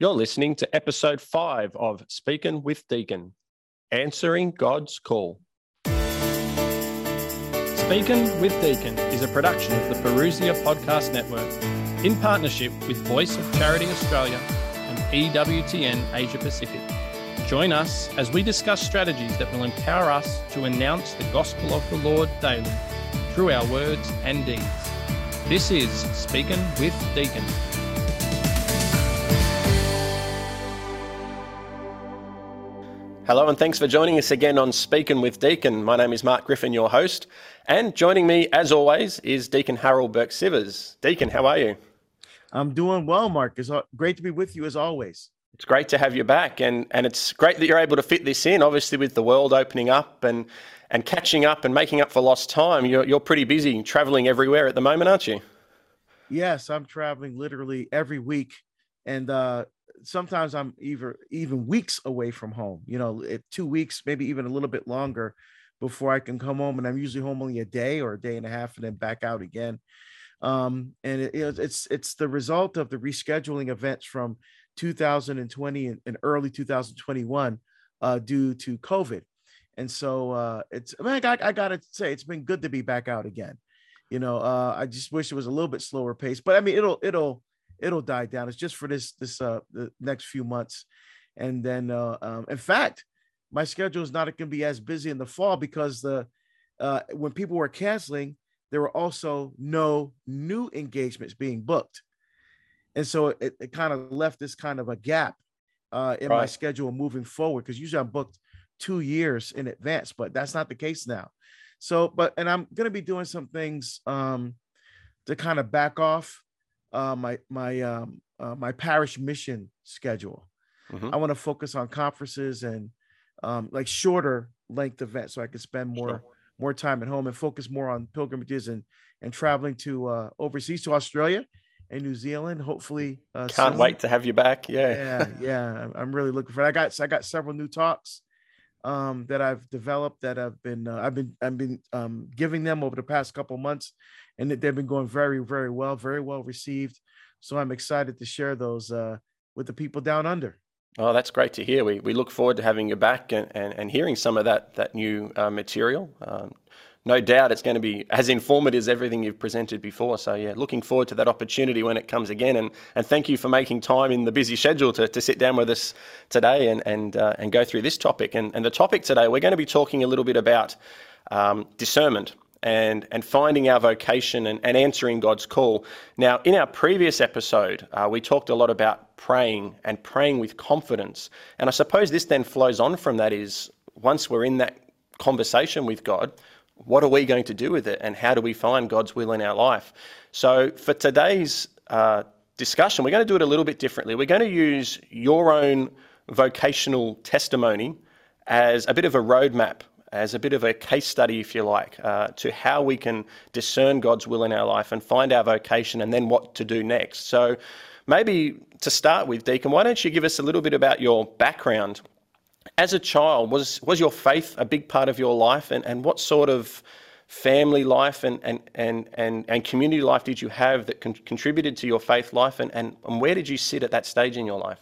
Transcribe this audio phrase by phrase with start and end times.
[0.00, 3.32] You're listening to episode five of Speaking with Deacon,
[3.92, 5.40] Answering God's Call.
[7.76, 11.48] Speaking with Deacon is a production of the Parousia Podcast Network
[12.04, 14.40] in partnership with Voice of Charity Australia
[14.88, 16.80] and EWTN Asia Pacific.
[17.46, 21.88] Join us as we discuss strategies that will empower us to announce the gospel of
[21.90, 22.68] the Lord daily
[23.30, 24.90] through our words and deeds.
[25.46, 27.44] This is Speaking with Deacon.
[33.26, 35.82] Hello, and thanks for joining us again on Speaking with Deacon.
[35.82, 37.26] My name is Mark Griffin, your host,
[37.64, 40.96] and joining me, as always, is Deacon Harold Burke Sivers.
[41.00, 41.74] Deacon, how are you?
[42.52, 43.54] I'm doing well, Mark.
[43.56, 45.30] It's great to be with you as always.
[45.54, 48.26] It's great to have you back, and, and it's great that you're able to fit
[48.26, 48.62] this in.
[48.62, 50.44] Obviously, with the world opening up and,
[50.90, 54.66] and catching up and making up for lost time, you're, you're pretty busy traveling everywhere
[54.66, 55.40] at the moment, aren't you?
[56.28, 58.52] Yes, I'm traveling literally every week,
[59.06, 59.64] and uh,
[60.04, 62.82] sometimes I'm even even weeks away from home.
[62.86, 65.34] You know, two weeks, maybe even a little bit longer
[65.80, 66.78] before I can come home.
[66.78, 68.94] And I'm usually home only a day or a day and a half, and then
[68.94, 69.80] back out again.
[70.42, 74.36] Um, and it, it's it's the result of the rescheduling events from
[74.76, 77.58] 2020 and, and early 2021
[78.02, 79.22] uh, due to COVID.
[79.76, 82.82] And so uh, it's I, mean, I, I gotta say it's been good to be
[82.82, 83.58] back out again.
[84.10, 86.60] You know, uh, I just wish it was a little bit slower pace, but I
[86.60, 87.42] mean it'll it'll
[87.84, 88.48] it'll die down.
[88.48, 90.86] It's just for this this uh the next few months,
[91.36, 93.04] and then uh, um, in fact,
[93.52, 96.26] my schedule is not going to be as busy in the fall because the
[96.80, 98.36] uh, when people were canceling,
[98.70, 102.02] there were also no new engagements being booked,
[102.94, 105.36] and so it, it kind of left this kind of a gap
[105.92, 106.38] uh, in right.
[106.38, 108.38] my schedule moving forward because usually I'm booked
[108.80, 111.30] two years in advance, but that's not the case now.
[111.78, 114.54] So, but and I'm going to be doing some things um,
[115.26, 116.42] to kind of back off
[116.94, 120.46] uh, my my um, uh, my parish mission schedule.
[120.92, 121.10] Mm-hmm.
[121.12, 122.90] I want to focus on conferences and
[123.42, 126.22] um, like shorter length events, so I can spend more sure.
[126.58, 128.84] more time at home and focus more on pilgrimages and
[129.20, 131.44] and traveling to uh, overseas to Australia
[131.90, 132.62] and New Zealand.
[132.62, 133.78] Hopefully, uh, can't soon.
[133.78, 134.68] wait to have you back.
[134.68, 135.88] Yeah, yeah, yeah.
[135.94, 136.62] I'm really looking for.
[136.62, 136.68] It.
[136.68, 138.22] I got I got several new talks
[138.84, 142.84] um, that I've developed that I've been uh, I've been I've been um, giving them
[142.84, 143.92] over the past couple months,
[144.38, 147.00] and that they've been going very very well, very well received.
[147.40, 149.18] So I'm excited to share those uh,
[149.56, 150.58] with the people down under.
[150.96, 151.84] Oh, that's great to hear.
[151.84, 154.74] We, we look forward to having you back and, and, and hearing some of that
[154.74, 156.10] that new uh, material.
[156.22, 156.52] Um,
[157.04, 160.16] no doubt it's going to be as informative as everything you've presented before.
[160.18, 162.56] So yeah, looking forward to that opportunity when it comes again.
[162.56, 165.56] And and thank you for making time in the busy schedule to, to sit down
[165.56, 165.94] with us
[166.30, 168.34] today and and uh, and go through this topic.
[168.34, 170.76] And and the topic today we're going to be talking a little bit about
[171.30, 172.34] um, discernment
[172.64, 175.84] and, and finding our vocation and, and answering God's call.
[176.16, 180.56] Now, in our previous episode, uh, we talked a lot about praying and praying with
[180.56, 181.28] confidence.
[181.58, 184.78] And I suppose this then flows on from that is once we're in that
[185.18, 186.32] conversation with God,
[186.76, 189.32] what are we going to do with it and how do we find God's will
[189.32, 189.92] in our life?
[190.32, 192.24] So, for today's uh,
[192.56, 194.14] discussion, we're going to do it a little bit differently.
[194.14, 195.90] We're going to use your own
[196.30, 197.94] vocational testimony
[198.46, 199.80] as a bit of a roadmap,
[200.12, 203.24] as a bit of a case study, if you like, uh, to how we can
[203.52, 206.82] discern God's will in our life and find our vocation and then what to do
[206.82, 207.26] next.
[207.26, 207.56] So,
[208.06, 211.24] maybe to start with, Deacon, why don't you give us a little bit about your
[211.24, 212.02] background
[212.76, 216.04] as a child, was was your faith a big part of your life, and, and
[216.04, 216.82] what sort of
[217.26, 221.76] family life and, and, and, and, and community life did you have that con- contributed
[221.78, 224.46] to your faith life, and, and, and where did you sit at that stage in
[224.46, 224.78] your life?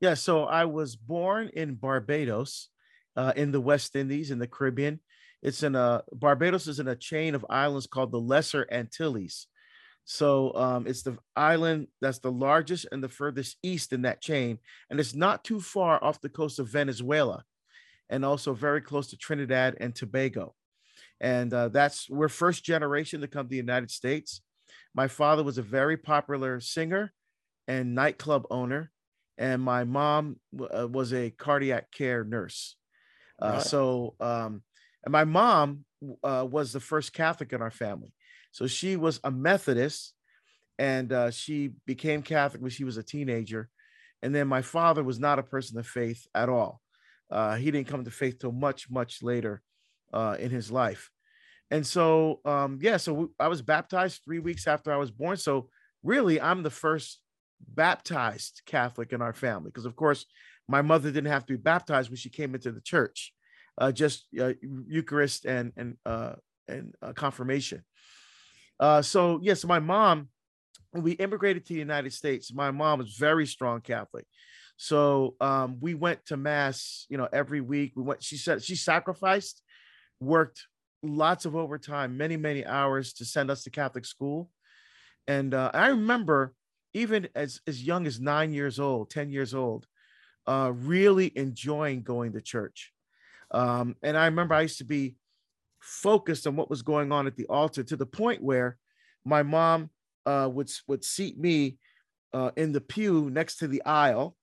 [0.00, 2.68] Yeah, so I was born in Barbados,
[3.16, 5.00] uh, in the West Indies, in the Caribbean.
[5.42, 9.46] It's in a Barbados is in a chain of islands called the Lesser Antilles.
[10.08, 14.58] So um, it's the island that's the largest and the furthest east in that chain,
[14.88, 17.42] and it's not too far off the coast of Venezuela,
[18.08, 20.54] and also very close to Trinidad and Tobago.
[21.20, 24.42] And uh, that's we're first generation to come to the United States.
[24.94, 27.12] My father was a very popular singer
[27.66, 28.92] and nightclub owner,
[29.38, 30.38] and my mom
[30.72, 32.76] uh, was a cardiac care nurse.
[33.42, 33.62] Uh, right.
[33.62, 34.62] So, um,
[35.04, 35.84] and my mom
[36.22, 38.14] uh, was the first Catholic in our family.
[38.56, 40.14] So she was a Methodist
[40.78, 43.68] and uh, she became Catholic when she was a teenager.
[44.22, 46.80] And then my father was not a person of faith at all.
[47.30, 49.60] Uh, he didn't come to faith till much, much later
[50.10, 51.10] uh, in his life.
[51.70, 55.36] And so, um, yeah, so I was baptized three weeks after I was born.
[55.36, 55.68] So,
[56.02, 57.20] really, I'm the first
[57.60, 60.24] baptized Catholic in our family because, of course,
[60.66, 63.34] my mother didn't have to be baptized when she came into the church,
[63.76, 64.54] uh, just uh,
[64.88, 66.36] Eucharist and and uh,
[66.68, 67.84] and uh, confirmation.
[68.78, 70.28] Uh, so yes, my mom
[70.96, 74.24] when we immigrated to the United States, my mom was very strong Catholic.
[74.78, 77.92] So um, we went to mass, you know, every week.
[77.96, 78.22] We went.
[78.22, 79.62] She said she sacrificed,
[80.20, 80.66] worked
[81.02, 84.50] lots of overtime, many many hours to send us to Catholic school.
[85.26, 86.54] And uh, I remember
[86.94, 89.86] even as as young as nine years old, ten years old,
[90.46, 92.92] uh, really enjoying going to church.
[93.50, 95.16] Um, and I remember I used to be
[95.86, 98.76] focused on what was going on at the altar to the point where
[99.24, 99.88] my mom
[100.26, 101.78] uh, would would seat me
[102.32, 104.36] uh, in the pew next to the aisle,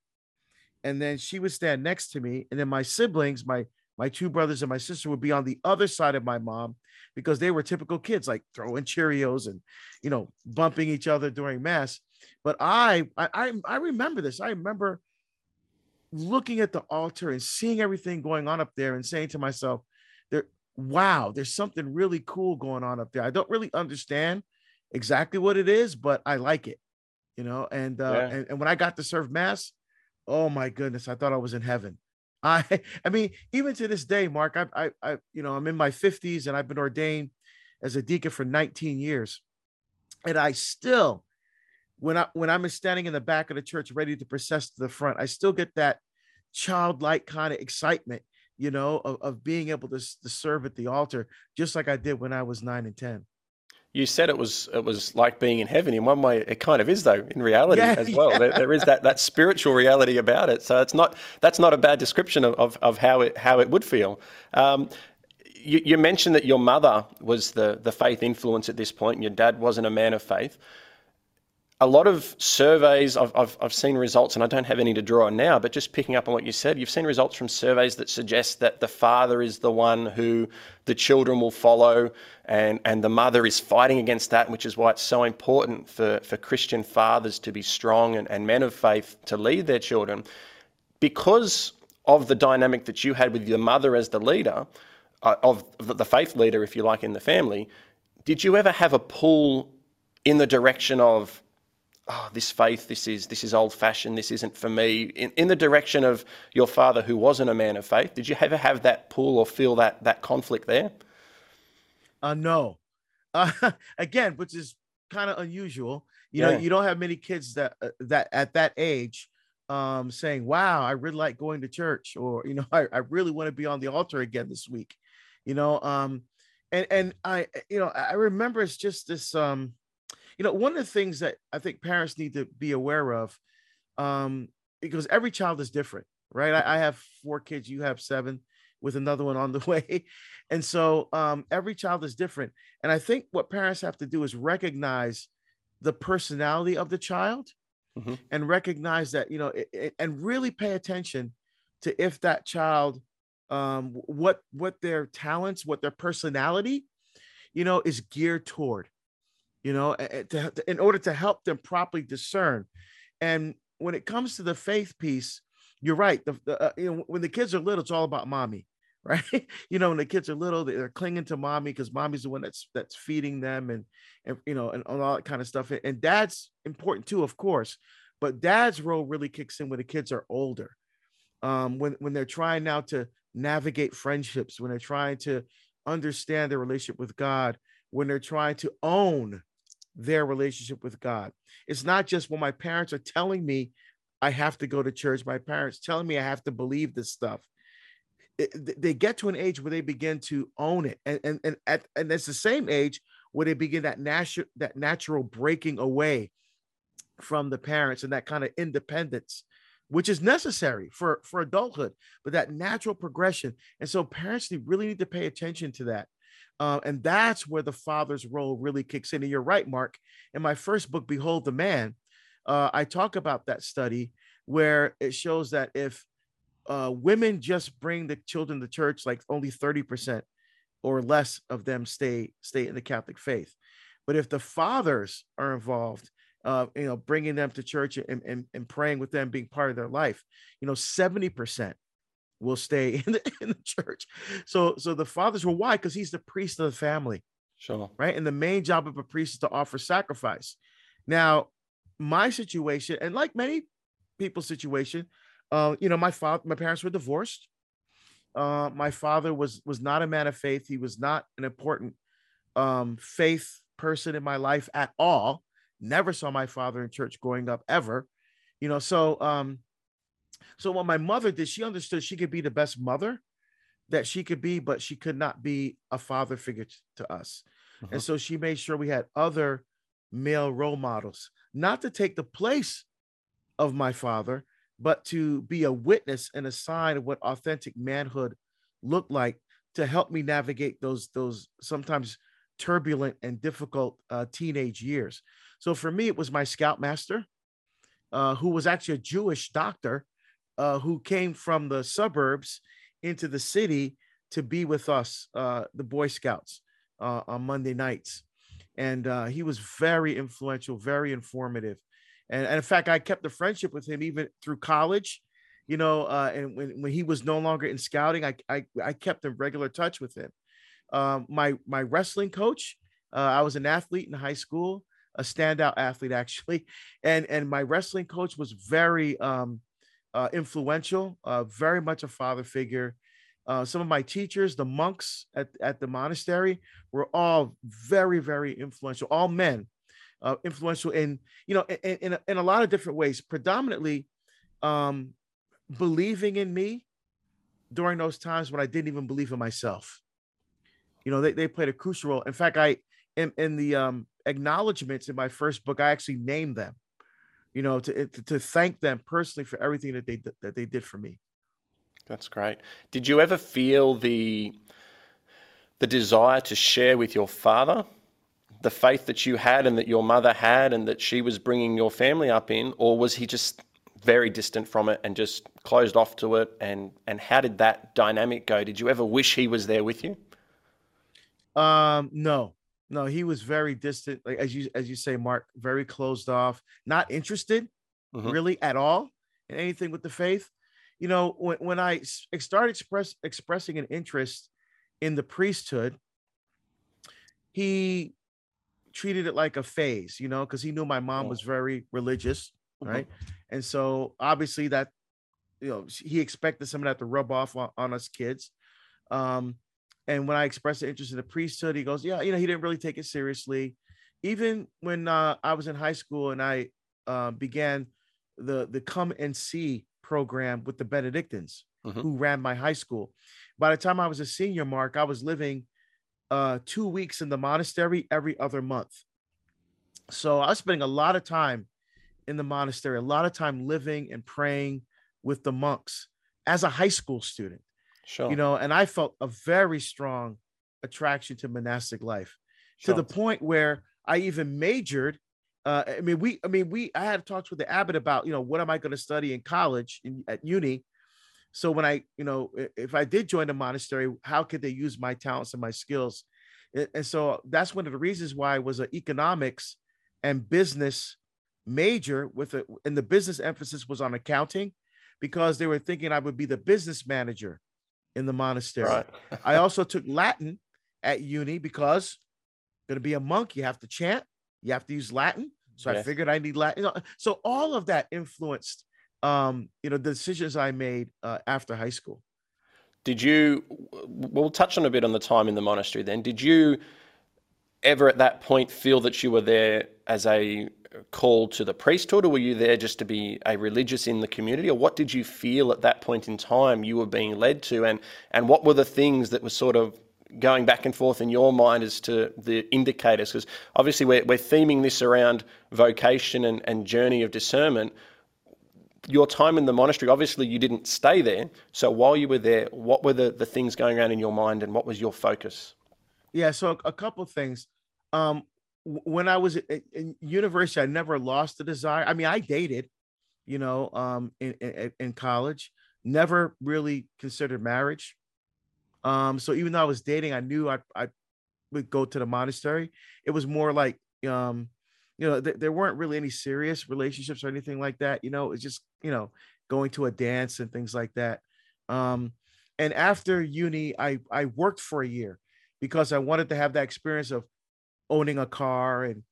[0.84, 3.66] and then she would stand next to me, and then my siblings, my
[3.98, 6.76] my two brothers and my sister, would be on the other side of my mom
[7.16, 9.60] because they were typical kids, like throwing Cheerios and
[10.02, 12.00] you know bumping each other during mass.
[12.44, 14.40] But I I I remember this.
[14.40, 15.02] I remember
[16.14, 19.82] looking at the altar and seeing everything going on up there and saying to myself,
[20.30, 20.46] there,
[20.76, 23.24] wow, there's something really cool going on up there.
[23.24, 24.44] I don't really understand
[24.92, 26.80] exactly what it is, but I like it,
[27.38, 27.68] you know.
[27.72, 28.28] And uh, yeah.
[28.28, 29.72] and, and when I got to serve mass,
[30.28, 31.98] oh my goodness, I thought I was in heaven.
[32.44, 35.78] I I mean, even to this day, Mark, I I, I you know, I'm in
[35.78, 37.30] my 50s and I've been ordained
[37.82, 39.42] as a deacon for 19 years.
[40.26, 41.24] And I still,
[42.00, 44.82] when I when I'm standing in the back of the church ready to process to
[44.82, 46.00] the front, I still get that
[46.54, 48.24] childlike kind of excitement,
[48.58, 51.28] you know, of, of being able to, to serve at the altar,
[51.58, 53.26] just like I did when I was nine and 10
[53.94, 55.94] you said it was it was like being in heaven.
[55.94, 58.32] In one way it kind of is though in reality yeah, as well.
[58.32, 58.40] yeah.
[58.40, 60.64] there, there is that that spiritual reality about it.
[60.64, 63.70] So it's not that's not a bad description of, of, of how it how it
[63.70, 64.20] would feel.
[64.54, 64.90] Um,
[65.56, 69.24] you, you, mentioned that your mother was the the faith influence at this point and
[69.24, 70.58] your dad wasn't a man of faith
[71.82, 75.02] a lot of surveys, I've, I've, I've, seen results, and I don't have any to
[75.02, 77.50] draw on now, but just picking up on what you said, you've seen results from
[77.50, 80.48] surveys that suggest that the father is the one who
[80.86, 82.12] the children will follow,
[82.46, 86.20] and, and the mother is fighting against that, which is why it's so important for,
[86.24, 90.24] for Christian fathers to be strong and, and men of faith to lead their children.
[91.00, 91.74] Because
[92.06, 94.66] of the dynamic that you had with your mother as the leader,
[95.24, 97.68] uh, of the faith leader, if you like, in the family,
[98.26, 99.70] did you ever have a pull
[100.24, 101.43] in the direction of
[102.14, 105.48] oh, this faith, this is this is old fashioned, this isn't for me, in, in
[105.48, 106.24] the direction of
[106.54, 108.14] your father who wasn't a man of faith?
[108.14, 110.92] Did you ever have that pull or feel that that conflict there?
[112.22, 112.78] Uh, no.
[113.34, 113.52] Uh,
[113.98, 114.76] again, which is
[115.10, 116.06] kind of unusual.
[116.32, 116.52] You yeah.
[116.52, 119.30] know, you don't have many kids that uh, that at that age
[119.70, 123.32] um saying, Wow, I really like going to church, or you know, I, I really
[123.32, 124.96] want to be on the altar again this week.
[125.46, 126.24] You know, um,
[126.72, 129.74] and and I you know, I remember it's just this um
[130.38, 133.38] you know, one of the things that I think parents need to be aware of,
[133.98, 134.50] um,
[134.82, 136.54] because every child is different, right?
[136.54, 138.42] I, I have four kids, you have seven,
[138.82, 140.06] with another one on the way.
[140.52, 142.52] And so um, every child is different.
[142.84, 145.28] And I think what parents have to do is recognize
[145.82, 147.50] the personality of the child
[147.98, 148.16] mm-hmm.
[148.30, 151.34] and recognize that, you know, it, it, and really pay attention
[151.82, 153.02] to if that child,
[153.50, 156.86] um, what, what their talents, what their personality,
[157.54, 158.90] you know, is geared toward
[159.64, 162.66] you know, to, in order to help them properly discern.
[163.22, 165.42] And when it comes to the faith piece,
[165.82, 166.24] you're right.
[166.26, 168.66] The, the uh, you know, when the kids are little, it's all about mommy,
[169.04, 169.48] right?
[169.70, 172.42] you know, when the kids are little, they're clinging to mommy because mommy's the one
[172.42, 173.86] that's that's feeding them and
[174.26, 175.72] and you know and, and all that kind of stuff.
[175.84, 177.78] And dad's important too, of course,
[178.22, 180.72] but dad's role really kicks in when the kids are older.
[181.42, 185.44] Um, when when they're trying now to navigate friendships, when they're trying to
[185.86, 187.58] understand their relationship with God,
[187.92, 189.42] when they're trying to own
[189.96, 191.32] their relationship with God.
[191.68, 193.72] It's not just when my parents are telling me
[194.22, 197.12] I have to go to church, my parents telling me I have to believe this
[197.12, 197.42] stuff.
[198.56, 201.86] They get to an age where they begin to own it, and and and at
[201.96, 203.00] and it's the same age
[203.32, 206.32] where they begin that natural that natural breaking away
[207.22, 209.44] from the parents and that kind of independence
[209.90, 215.00] which is necessary for for adulthood but that natural progression and so parents really need
[215.00, 216.08] to pay attention to that
[216.60, 219.22] uh, and that's where the father's role really kicks in.
[219.24, 219.98] And you're right, Mark.
[220.34, 221.96] In my first book, Behold the Man,
[222.46, 224.12] uh, I talk about that study
[224.46, 226.06] where it shows that if
[226.70, 230.22] uh, women just bring the children to church, like only 30%
[230.82, 233.54] or less of them stay stay in the Catholic faith.
[234.06, 236.10] But if the fathers are involved,
[236.44, 239.70] uh, you know, bringing them to church and, and, and praying with them, being part
[239.70, 240.22] of their life,
[240.60, 241.74] you know, 70%
[242.44, 244.08] will stay in the, in the church.
[244.46, 245.78] So so the fathers were why?
[245.78, 247.24] Because he's the priest of the family.
[247.58, 247.90] Sure.
[247.98, 248.16] Right.
[248.16, 250.58] And the main job of a priest is to offer sacrifice.
[251.08, 251.48] Now,
[251.98, 253.64] my situation, and like many
[254.20, 255.06] people's situation,
[255.52, 257.48] uh, you know, my father, my parents were divorced.
[258.36, 260.68] Uh, my father was was not a man of faith.
[260.68, 261.94] He was not an important
[262.56, 265.44] um, faith person in my life at all.
[265.80, 268.08] never saw my father in church growing up ever.
[268.62, 269.60] You know, so um,
[270.58, 273.22] so what my mother did, she understood she could be the best mother
[273.90, 276.66] that she could be, but she could not be a father figure
[276.98, 277.44] to us.
[277.84, 277.96] Mm-hmm.
[277.96, 279.64] And so she made sure we had other
[280.12, 282.86] male role models, not to take the place
[283.60, 284.46] of my father,
[284.80, 288.36] but to be a witness and a sign of what authentic manhood
[288.82, 289.40] looked like
[289.76, 292.18] to help me navigate those those sometimes
[292.60, 295.22] turbulent and difficult uh, teenage years.
[295.60, 297.26] So for me, it was my scoutmaster,
[298.12, 300.06] uh, who was actually a Jewish doctor,
[300.58, 302.62] uh, who came from the suburbs
[303.02, 303.98] into the city
[304.32, 306.62] to be with us, uh, the Boy Scouts,
[307.00, 308.24] uh, on Monday nights,
[308.78, 311.78] and uh, he was very influential, very informative,
[312.30, 315.22] and, and in fact, I kept the friendship with him even through college
[315.68, 318.94] you know, uh, and when, when he was no longer in scouting, I, I, I
[318.94, 320.32] kept in regular touch with him.
[320.92, 322.78] Um, my, my wrestling coach,
[323.14, 324.84] uh, I was an athlete in high school,
[325.16, 326.66] a standout athlete actually.
[327.04, 329.62] And, and my wrestling coach was very um,
[330.14, 332.96] uh, influential, uh, very much a father figure.
[333.46, 338.58] Uh, some of my teachers, the monks at, at the monastery, were all very, very
[338.58, 339.68] influential, all men,
[340.22, 344.06] uh, influential in, you know, in, in, in, a, lot of different ways, predominantly
[344.62, 345.10] um,
[345.78, 346.86] believing in me
[347.74, 350.02] during those times when I didn't even believe in myself.
[351.04, 352.22] You know, they, they played a crucial role.
[352.22, 352.78] In fact, I
[353.16, 356.76] in, in the um acknowledgments in my first book, I actually named them,
[357.54, 360.98] you know, to, to, thank them personally for everything that they that they did for
[360.98, 361.20] me.
[362.08, 362.58] That's great.
[362.92, 364.54] Did you ever feel the
[365.80, 367.86] the desire to share with your father
[368.62, 371.76] the faith that you had and that your mother had and that she was bringing
[371.76, 373.62] your family up in or was he just
[374.04, 376.52] very distant from it and just closed off to it?
[376.60, 378.64] And and how did that dynamic go?
[378.64, 380.18] Did you ever wish he was there with you?
[381.56, 382.54] Um, no,
[382.94, 386.62] no, he was very distant, like as you as you say, Mark, very closed off,
[386.86, 387.68] not interested
[388.16, 388.30] mm-hmm.
[388.30, 389.12] really at all
[389.50, 390.50] in anything with the faith.
[391.00, 392.02] You know, when when I
[392.40, 394.50] started express expressing an interest
[395.02, 395.98] in the priesthood,
[397.52, 398.14] he
[398.94, 402.52] treated it like a phase, you know, because he knew my mom was very religious
[402.84, 402.94] Mm-hmm.
[402.94, 403.08] right?
[403.50, 404.90] And so obviously that
[405.62, 408.52] you know he expected some of that to rub off on, on us kids.
[409.12, 409.56] Um,
[410.08, 412.46] and when I expressed an interest in the priesthood, he goes, "Yeah, you know, he
[412.46, 413.76] didn't really take it seriously."
[414.22, 416.70] Even when uh, I was in high school and I
[417.08, 417.88] uh, began
[418.38, 422.00] the the Come and See program with the Benedictines, mm-hmm.
[422.00, 423.12] who ran my high school.
[423.58, 425.64] By the time I was a senior, Mark, I was living
[426.32, 428.94] uh, two weeks in the monastery every other month.
[430.10, 431.68] So I was spending a lot of time
[432.28, 434.82] in the monastery, a lot of time living and praying
[435.22, 436.08] with the monks
[436.46, 437.62] as a high school student.
[438.06, 438.30] Sure.
[438.30, 440.38] You know, and I felt a very strong
[440.84, 442.38] attraction to monastic life
[442.78, 442.94] sure.
[442.94, 445.18] to the point where I even majored.
[445.66, 448.34] Uh, I mean, we, I mean, we, I had talks with the abbot about, you
[448.34, 450.84] know, what am I going to study in college in, at uni?
[451.54, 455.00] So when I, you know, if I did join the monastery, how could they use
[455.00, 456.26] my talents and my skills?
[456.94, 459.78] And so that's one of the reasons why I was an economics
[460.24, 461.18] and business
[461.66, 464.74] major with it, and the business emphasis was on accounting
[465.22, 467.62] because they were thinking I would be the business manager
[468.16, 468.90] in the monastery.
[468.90, 469.06] Right.
[469.44, 470.60] I also took Latin
[471.02, 472.18] at uni because
[472.88, 474.24] going to be a monk, you have to chant,
[474.62, 475.52] you have to use Latin.
[475.76, 476.00] So yes.
[476.00, 476.88] I figured I need Latin.
[477.18, 478.84] So all of that influenced,
[479.24, 482.22] um, you know, the decisions I made uh, after high school.
[483.04, 483.64] Did you?
[484.08, 486.04] We'll touch on a bit on the time in the monastery.
[486.04, 486.78] Then, did you
[487.84, 490.70] ever at that point feel that you were there as a
[491.12, 494.28] call to the priesthood, or were you there just to be a religious in the
[494.28, 497.62] community, or what did you feel at that point in time you were being led
[497.64, 498.00] to, and
[498.32, 500.00] and what were the things that were sort of
[500.40, 503.32] going back and forth in your mind as to the indicators?
[503.32, 507.94] Because obviously we're we're theming this around vocation and, and journey of discernment.
[509.10, 511.50] Your time in the monastery, obviously you didn't stay there.
[511.74, 514.64] So while you were there, what were the, the things going around in your mind
[514.64, 515.76] and what was your focus?
[516.32, 517.68] Yeah, so a couple of things.
[518.14, 518.44] Um,
[518.86, 522.04] when I was in university, I never lost the desire.
[522.06, 522.90] I mean, I dated,
[523.46, 525.72] you know, um, in, in, in college,
[526.04, 528.16] never really considered marriage.
[529.04, 531.08] Um, so even though I was dating, I knew I I
[531.72, 532.92] would go to the monastery.
[533.26, 534.70] It was more like, um,
[535.18, 538.24] you know, th- there weren't really any serious relationships or anything like that.
[538.24, 539.32] You know, it's just you know
[539.70, 541.40] going to a dance and things like that.
[541.90, 542.34] Um,
[542.80, 545.40] and after uni, I I worked for a year
[545.82, 547.44] because I wanted to have that experience of
[548.10, 549.24] owning a car and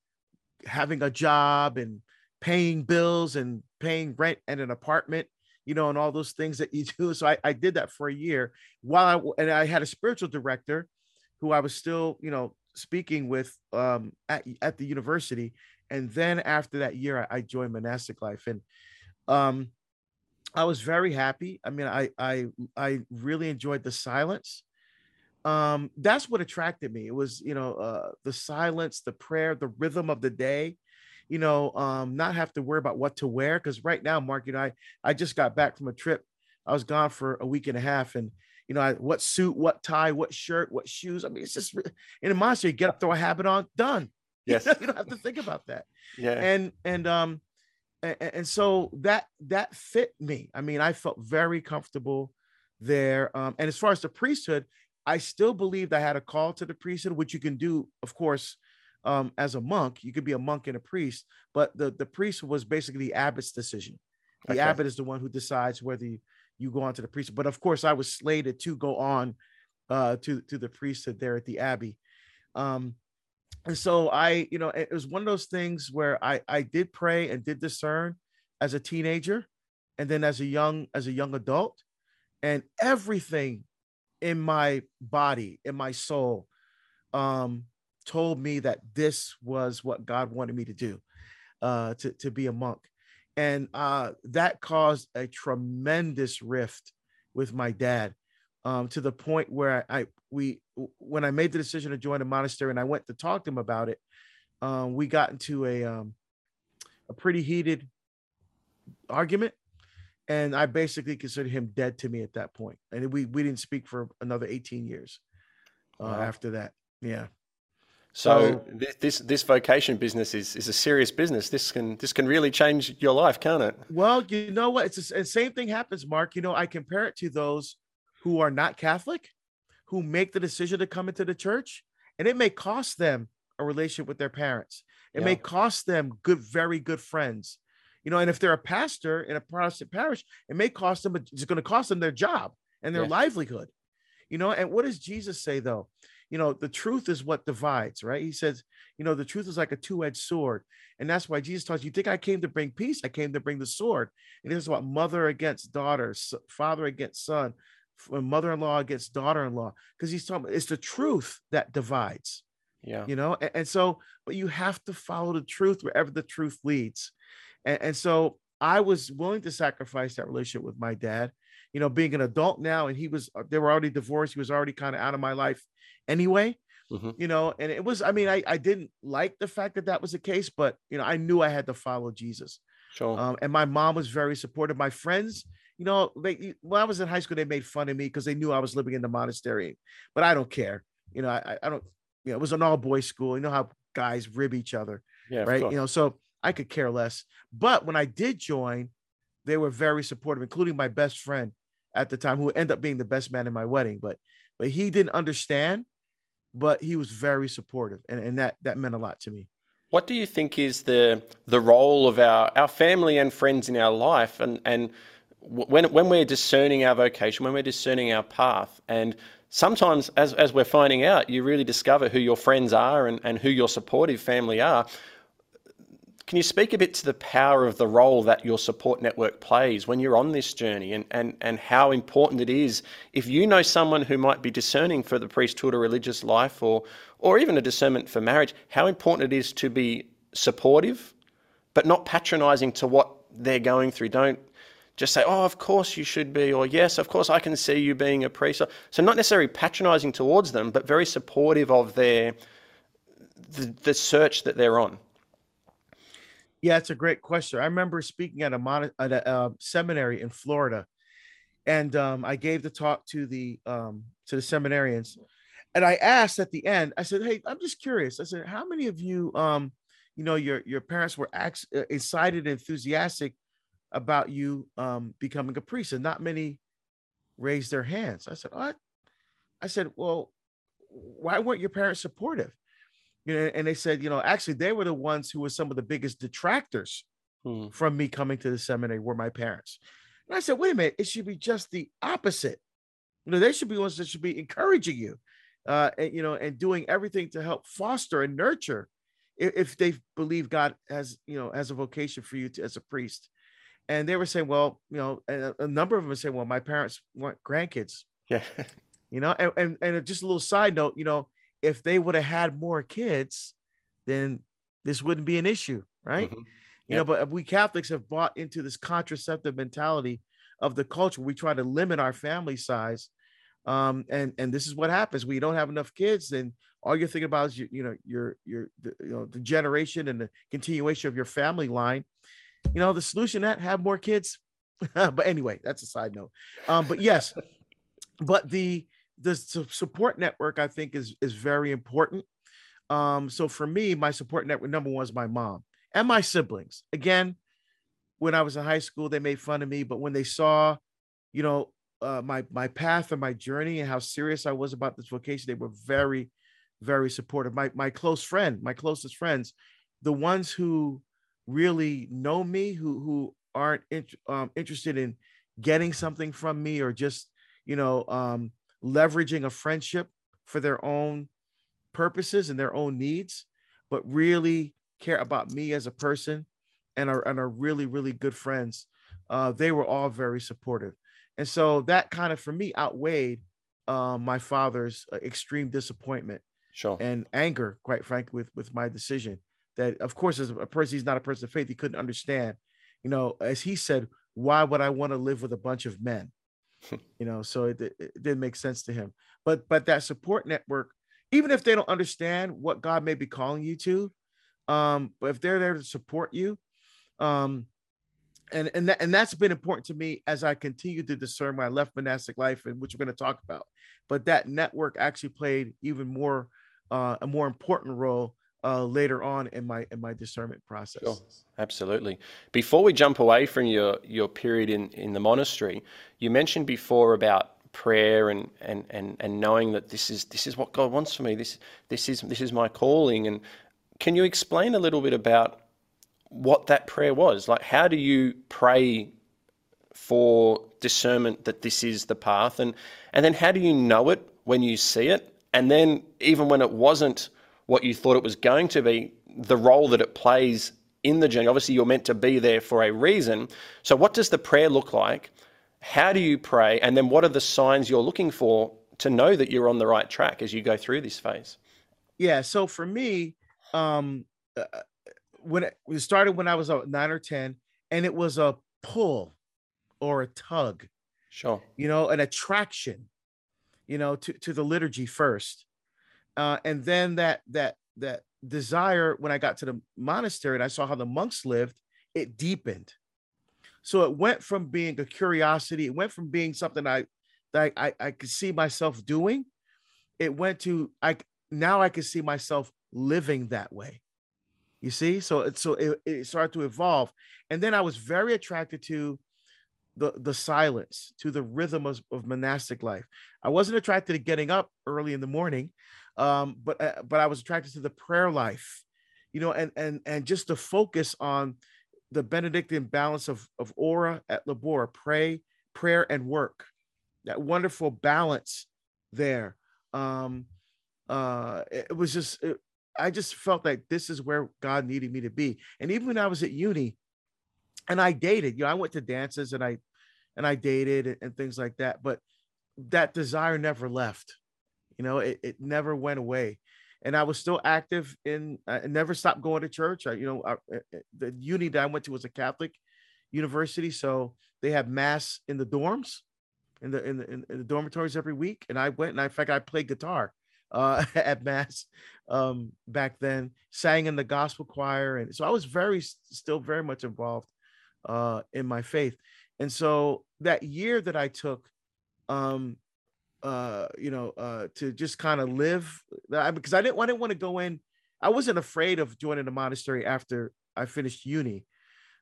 [0.66, 2.02] having a job and
[2.40, 5.28] paying bills and paying rent and an apartment
[5.66, 8.08] you know and all those things that you do so i, I did that for
[8.08, 8.52] a year
[8.82, 10.88] while i and i had a spiritual director
[11.40, 15.54] who i was still you know speaking with um, at, at the university
[15.92, 18.62] and then after that year, I, I joined monastic life, and
[19.28, 19.68] um,
[20.56, 21.60] I was very happy.
[21.66, 24.64] I mean, I I I really enjoyed the silence.
[25.44, 27.08] Um, that's what attracted me.
[27.08, 30.78] It was, you know, uh, the silence, the prayer, the rhythm of the day.
[31.30, 34.48] You know, um, not have to worry about what to wear because right now, Mark,
[34.48, 36.26] you know, I I just got back from a trip.
[36.66, 38.32] I was gone for a week and a half, and
[38.68, 41.24] you know, I, what suit, what tie, what shirt, what shoes.
[41.24, 41.74] I mean, it's just
[42.22, 42.74] in a monastery.
[42.74, 44.10] Get up, throw a habit on, done.
[44.48, 45.86] Yes, you don't have to think about that.
[46.18, 47.42] Yeah, and and um
[48.02, 50.50] and, and so that that fit me.
[50.54, 52.32] I mean, I felt very comfortable
[52.80, 53.36] there.
[53.38, 54.66] Um, and as far as the priesthood,
[55.06, 58.14] I still believed I had a call to the priesthood, which you can do, of
[58.14, 58.58] course,
[59.04, 60.04] um, as a monk.
[60.04, 63.14] You could be a monk and a priest, but the the priest was basically the
[63.16, 64.00] abbot's decision.
[64.48, 64.62] The okay.
[64.62, 66.20] abbot is the one who decides whether you,
[66.58, 67.36] you go on to the priesthood.
[67.36, 69.36] But of course, I was slated to go on
[69.90, 71.98] uh, to to the priesthood there at the abbey.
[72.56, 72.96] Um,
[73.66, 76.94] and so I, you know, it was one of those things where I I did
[76.94, 78.16] pray and did discern
[78.60, 79.46] as a teenager,
[79.98, 81.78] and then as a young as a young adult,
[82.44, 83.64] and everything
[84.22, 86.48] in my body, in my soul,
[87.14, 87.66] um,
[88.06, 91.02] told me that this was what God wanted me to do,
[91.62, 92.80] uh, to to be a monk,
[93.36, 96.94] and uh, that caused a tremendous rift
[97.34, 98.14] with my dad
[98.66, 100.62] um, to the point where I, we
[101.00, 103.52] when I made the decision to join a monastery and I went to talk to
[103.52, 104.00] him about it,
[104.62, 106.14] um, we got into a um,
[107.10, 107.88] a pretty heated
[109.10, 109.54] argument,
[110.32, 112.78] and I basically considered him dead to me at that point.
[112.92, 115.20] And we we didn't speak for another eighteen years
[116.00, 116.22] uh, wow.
[116.22, 116.72] after that.
[117.02, 117.28] Yeah.
[118.14, 118.66] So, so
[119.00, 121.50] this this vocation business is is a serious business.
[121.50, 123.76] This can this can really change your life, can't it?
[123.90, 124.86] Well, you know what?
[124.88, 126.36] It's the same thing happens, Mark.
[126.36, 127.78] You know, I compare it to those
[128.24, 129.30] who are not Catholic,
[129.88, 131.84] who make the decision to come into the church,
[132.20, 134.84] and it may cost them a relationship with their parents.
[135.14, 135.26] It yeah.
[135.26, 137.58] may cost them good, very good friends.
[138.04, 141.16] You know, and if they're a pastor in a Protestant parish, it may cost them,
[141.16, 143.70] it's going to cost them their job and their livelihood.
[144.30, 145.88] You know, and what does Jesus say though?
[146.30, 148.22] You know, the truth is what divides, right?
[148.22, 148.64] He says,
[148.98, 150.64] you know, the truth is like a two-edged sword.
[150.98, 153.02] And that's why Jesus talks, you think I came to bring peace?
[153.04, 154.10] I came to bring the sword.
[154.44, 156.16] And this is what mother against daughter,
[156.48, 157.54] father against son,
[158.12, 162.44] uh, mother-in-law against daughter-in-law because he's talking it's the truth that divides
[162.84, 166.24] yeah you know and, and, so but you have to follow the truth wherever the
[166.24, 167.12] truth leads
[167.66, 171.32] and, and so i was willing to sacrifice that relationship with my dad
[171.74, 174.40] you know being an adult now and he was uh, they were already divorced he
[174.40, 175.64] was already kind of out of my life
[176.08, 176.56] anyway
[176.92, 177.12] mm-hmm.
[177.18, 180.02] you know and it was i mean I, I didn't like the fact that that
[180.02, 182.60] was the case but you know i knew i had to follow jesus
[182.94, 183.18] sure.
[183.18, 185.46] Um, and my mom was very supportive my friends
[185.82, 188.24] you know, they when I was in high school, they made fun of me because
[188.24, 189.80] they knew I was living in the monastery,
[190.14, 190.84] but I don't care.
[191.12, 191.84] You know, I, I don't,
[192.24, 193.36] you know, it was an all boys school.
[193.36, 195.60] You know how guys rib each other, yeah, right?
[195.60, 197.26] You know, so I could care less.
[197.54, 198.90] But when I did join,
[199.46, 201.52] they were very supportive, including my best friend
[201.96, 204.00] at the time, who ended up being the best man in my wedding.
[204.02, 204.18] But
[204.58, 205.86] but he didn't understand,
[206.54, 209.48] but he was very supportive, and, and that that meant a lot to me.
[209.90, 213.78] What do you think is the the role of our, our family and friends in
[213.78, 214.92] our life and and
[215.42, 219.16] when, when we're discerning our vocation, when we're discerning our path, and
[219.50, 223.40] sometimes as, as we're finding out, you really discover who your friends are and, and
[223.40, 224.86] who your supportive family are.
[226.32, 229.42] Can you speak a bit to the power of the role that your support network
[229.42, 233.46] plays when you're on this journey and, and, and how important it is if you
[233.46, 236.84] know someone who might be discerning for the priesthood or religious life or,
[237.20, 241.14] or even a discernment for marriage, how important it is to be supportive
[241.74, 244.08] but not patronizing to what they're going through.
[244.08, 244.40] Don't
[244.96, 247.78] just say, oh, of course you should be, or yes, of course I can see
[247.78, 248.62] you being a priest.
[248.92, 252.36] So not necessarily patronizing towards them, but very supportive of their
[253.52, 254.98] the, the search that they're on.
[256.62, 257.60] Yeah, it's a great question.
[257.60, 260.86] I remember speaking at a, mon- at a uh, seminary in Florida,
[261.66, 265.18] and um, I gave the talk to the um, to the seminarians,
[265.76, 266.94] and I asked at the end.
[266.98, 269.72] I said, "Hey, I'm just curious." I said, "How many of you, um,
[270.16, 273.34] you know, your your parents were ex- uh, excited, enthusiastic
[273.92, 276.60] about you um, becoming a priest, and not many
[277.38, 278.28] raised their hands.
[278.30, 278.78] I said, "What?"
[279.62, 280.32] I said, "Well,
[280.90, 282.54] why weren't your parents supportive?"
[283.26, 285.70] You know, and they said, you know, actually, they were the ones who were some
[285.70, 287.06] of the biggest detractors
[287.46, 287.68] hmm.
[287.70, 289.00] from me coming to the seminary.
[289.00, 289.80] Were my parents?
[290.28, 290.96] And I said, "Wait a minute!
[290.98, 292.60] It should be just the opposite.
[293.26, 295.20] You know, they should be ones that should be encouraging you,
[295.68, 298.88] uh, and, you know, and doing everything to help foster and nurture."
[299.38, 302.82] If they believe God has, you know, has a vocation for you to, as a
[302.82, 303.28] priest,
[303.92, 306.46] and they were saying, well, you know, a, a number of them were saying, well,
[306.46, 308.04] my parents want grandkids.
[308.30, 308.44] Yeah.
[309.12, 311.28] you know, and, and, and just a little side note, you know,
[311.62, 313.54] if they would have had more kids,
[314.08, 314.40] then
[314.84, 316.30] this wouldn't be an issue, right?
[316.30, 316.46] Mhm.
[316.88, 320.22] You know, but we Catholics have bought into this contraceptive mentality
[320.60, 321.22] of the culture.
[321.22, 323.10] We try to limit our family size.
[323.66, 327.08] Um, and and this is what happens you don't have enough kids, then all you're
[327.08, 330.30] thinking about is you, you know your your the, you know the generation and the
[330.50, 332.06] continuation of your family line.
[332.74, 334.40] You know, the solution that have more kids.
[334.94, 336.32] but anyway, that's a side note.
[336.68, 337.34] Um, but yes,
[338.20, 338.86] but the
[339.22, 342.26] the support network I think is is very important.
[342.90, 346.84] Um, so for me, my support network number one is my mom and my siblings.
[346.92, 347.36] Again,
[348.20, 350.78] when I was in high school, they made fun of me, but when they saw,
[351.34, 354.98] you know, uh, my my path and my journey and how serious I was about
[354.98, 356.30] this vocation, they were very,
[356.82, 357.54] very supportive.
[357.54, 359.54] My my close friend, my closest friends,
[360.02, 361.02] the ones who
[361.48, 365.16] really know me, who who aren't int- um, interested in
[365.60, 367.30] getting something from me or just
[367.66, 368.52] you know um,
[368.84, 370.10] leveraging a friendship
[370.46, 371.30] for their own
[371.94, 373.46] purposes and their own needs,
[373.90, 376.46] but really care about me as a person
[376.96, 378.88] and are, and are really, really good friends.
[379.30, 380.94] Uh, they were all very supportive.
[381.38, 383.42] And so that kind of, for me, outweighed
[383.88, 386.42] uh, my father's uh, extreme disappointment
[386.74, 386.98] Sure.
[387.00, 389.40] and anger, quite frankly, with, with my decision.
[389.78, 391.68] That, of course, as a person, he's not a person of faith.
[391.68, 392.56] He couldn't understand,
[393.04, 396.02] you know, as he said, why would I want to live with a bunch of
[396.02, 396.32] men?
[397.20, 399.14] You know, so it, it, it didn't make sense to him.
[399.46, 400.92] But but that support network,
[401.32, 404.12] even if they don't understand what God may be calling you to,
[404.68, 406.58] um, but if they're there to support you,
[407.20, 407.66] um,
[408.52, 411.68] and and that, and that's been important to me as I continue to discern my
[411.68, 413.66] left monastic life, and which we're going to talk about.
[414.10, 416.48] But that network actually played even more
[416.90, 421.04] uh, a more important role uh, later on in my in my discernment process.
[421.04, 421.18] Sure.
[421.58, 422.20] Absolutely.
[422.52, 425.84] Before we jump away from your your period in in the monastery,
[426.20, 430.58] you mentioned before about prayer and and and and knowing that this is this is
[430.58, 431.36] what God wants for me.
[431.36, 431.58] This
[431.90, 433.28] this is this is my calling.
[433.28, 433.40] And
[434.00, 435.62] can you explain a little bit about
[436.30, 437.48] what that prayer was?
[437.48, 439.10] Like, how do you pray
[439.94, 442.74] for discernment that this is the path, and
[443.14, 446.62] and then how do you know it when you see it, and then even when
[446.62, 447.30] it wasn't
[447.72, 451.30] what you thought it was going to be, the role that it plays in the
[451.30, 451.48] journey.
[451.48, 453.48] Obviously, you're meant to be there for a reason.
[453.82, 455.32] So, what does the prayer look like?
[455.80, 456.82] How do you pray?
[456.82, 459.88] And then, what are the signs you're looking for to know that you're on the
[459.88, 461.58] right track as you go through this phase?
[462.18, 462.42] Yeah.
[462.42, 463.36] So for me,
[463.74, 464.26] um,
[464.58, 464.66] uh,
[465.40, 467.56] when it, it started when I was uh, nine or ten,
[467.90, 469.34] and it was a pull
[470.02, 470.88] or a tug,
[471.30, 471.64] Sure.
[471.78, 473.06] you know, an attraction,
[473.88, 475.66] you know, to to the liturgy first,
[476.38, 480.68] uh, and then that that that desire when I got to the monastery and I
[480.68, 481.76] saw how the monks lived,
[482.16, 482.92] it deepened.
[483.84, 487.06] So it went from being a curiosity, it went from being something I
[487.54, 489.46] that I, I could see myself doing.
[490.20, 491.18] It went to I
[491.52, 494.02] now I could see myself living that way.
[494.82, 497.12] You see, so it so it, it started to evolve,
[497.50, 499.20] and then I was very attracted to
[499.98, 503.06] the the silence, to the rhythm of, of monastic life.
[503.44, 505.72] I wasn't attracted to getting up early in the morning,
[506.22, 508.84] um, but uh, but I was attracted to the prayer life,
[509.34, 511.56] you know, and and and just the focus on
[512.12, 515.42] the Benedictine balance of of ora et labora, pray,
[515.74, 516.66] prayer, and work.
[517.26, 518.68] That wonderful balance
[519.12, 519.56] there.
[519.94, 520.46] Um,
[521.10, 522.58] uh, it, it was just it,
[523.00, 525.58] I just felt like this is where God needed me to be.
[525.80, 526.96] And even when I was at uni,
[527.90, 529.80] and I dated, you know, I went to dances and I
[530.38, 532.20] and I dated and, and things like that, but
[532.90, 534.36] that desire never left.
[535.02, 536.60] You know, it, it never went away.
[537.02, 540.06] And I was still active in, I never stopped going to church.
[540.06, 540.58] I, you know, I,
[541.18, 542.76] the uni that I went to was a Catholic
[543.32, 543.90] university.
[543.90, 546.18] So they had mass in the dorms,
[546.84, 548.64] in the, in the, in, the dormitories every week.
[548.70, 550.34] And I went and I, in fact, I played guitar
[550.72, 551.88] uh, at mass
[552.30, 555.18] um, back then, sang in the gospel choir.
[555.18, 557.48] And so I was very, still very much involved
[558.08, 559.16] uh, in my faith.
[559.60, 561.68] And so that year that I took,
[562.30, 562.78] um,
[563.44, 567.32] uh, you know, uh, to just kind of live because I didn't, I didn't want
[567.32, 567.80] to go in.
[568.22, 571.66] I wasn't afraid of joining the monastery after I finished uni,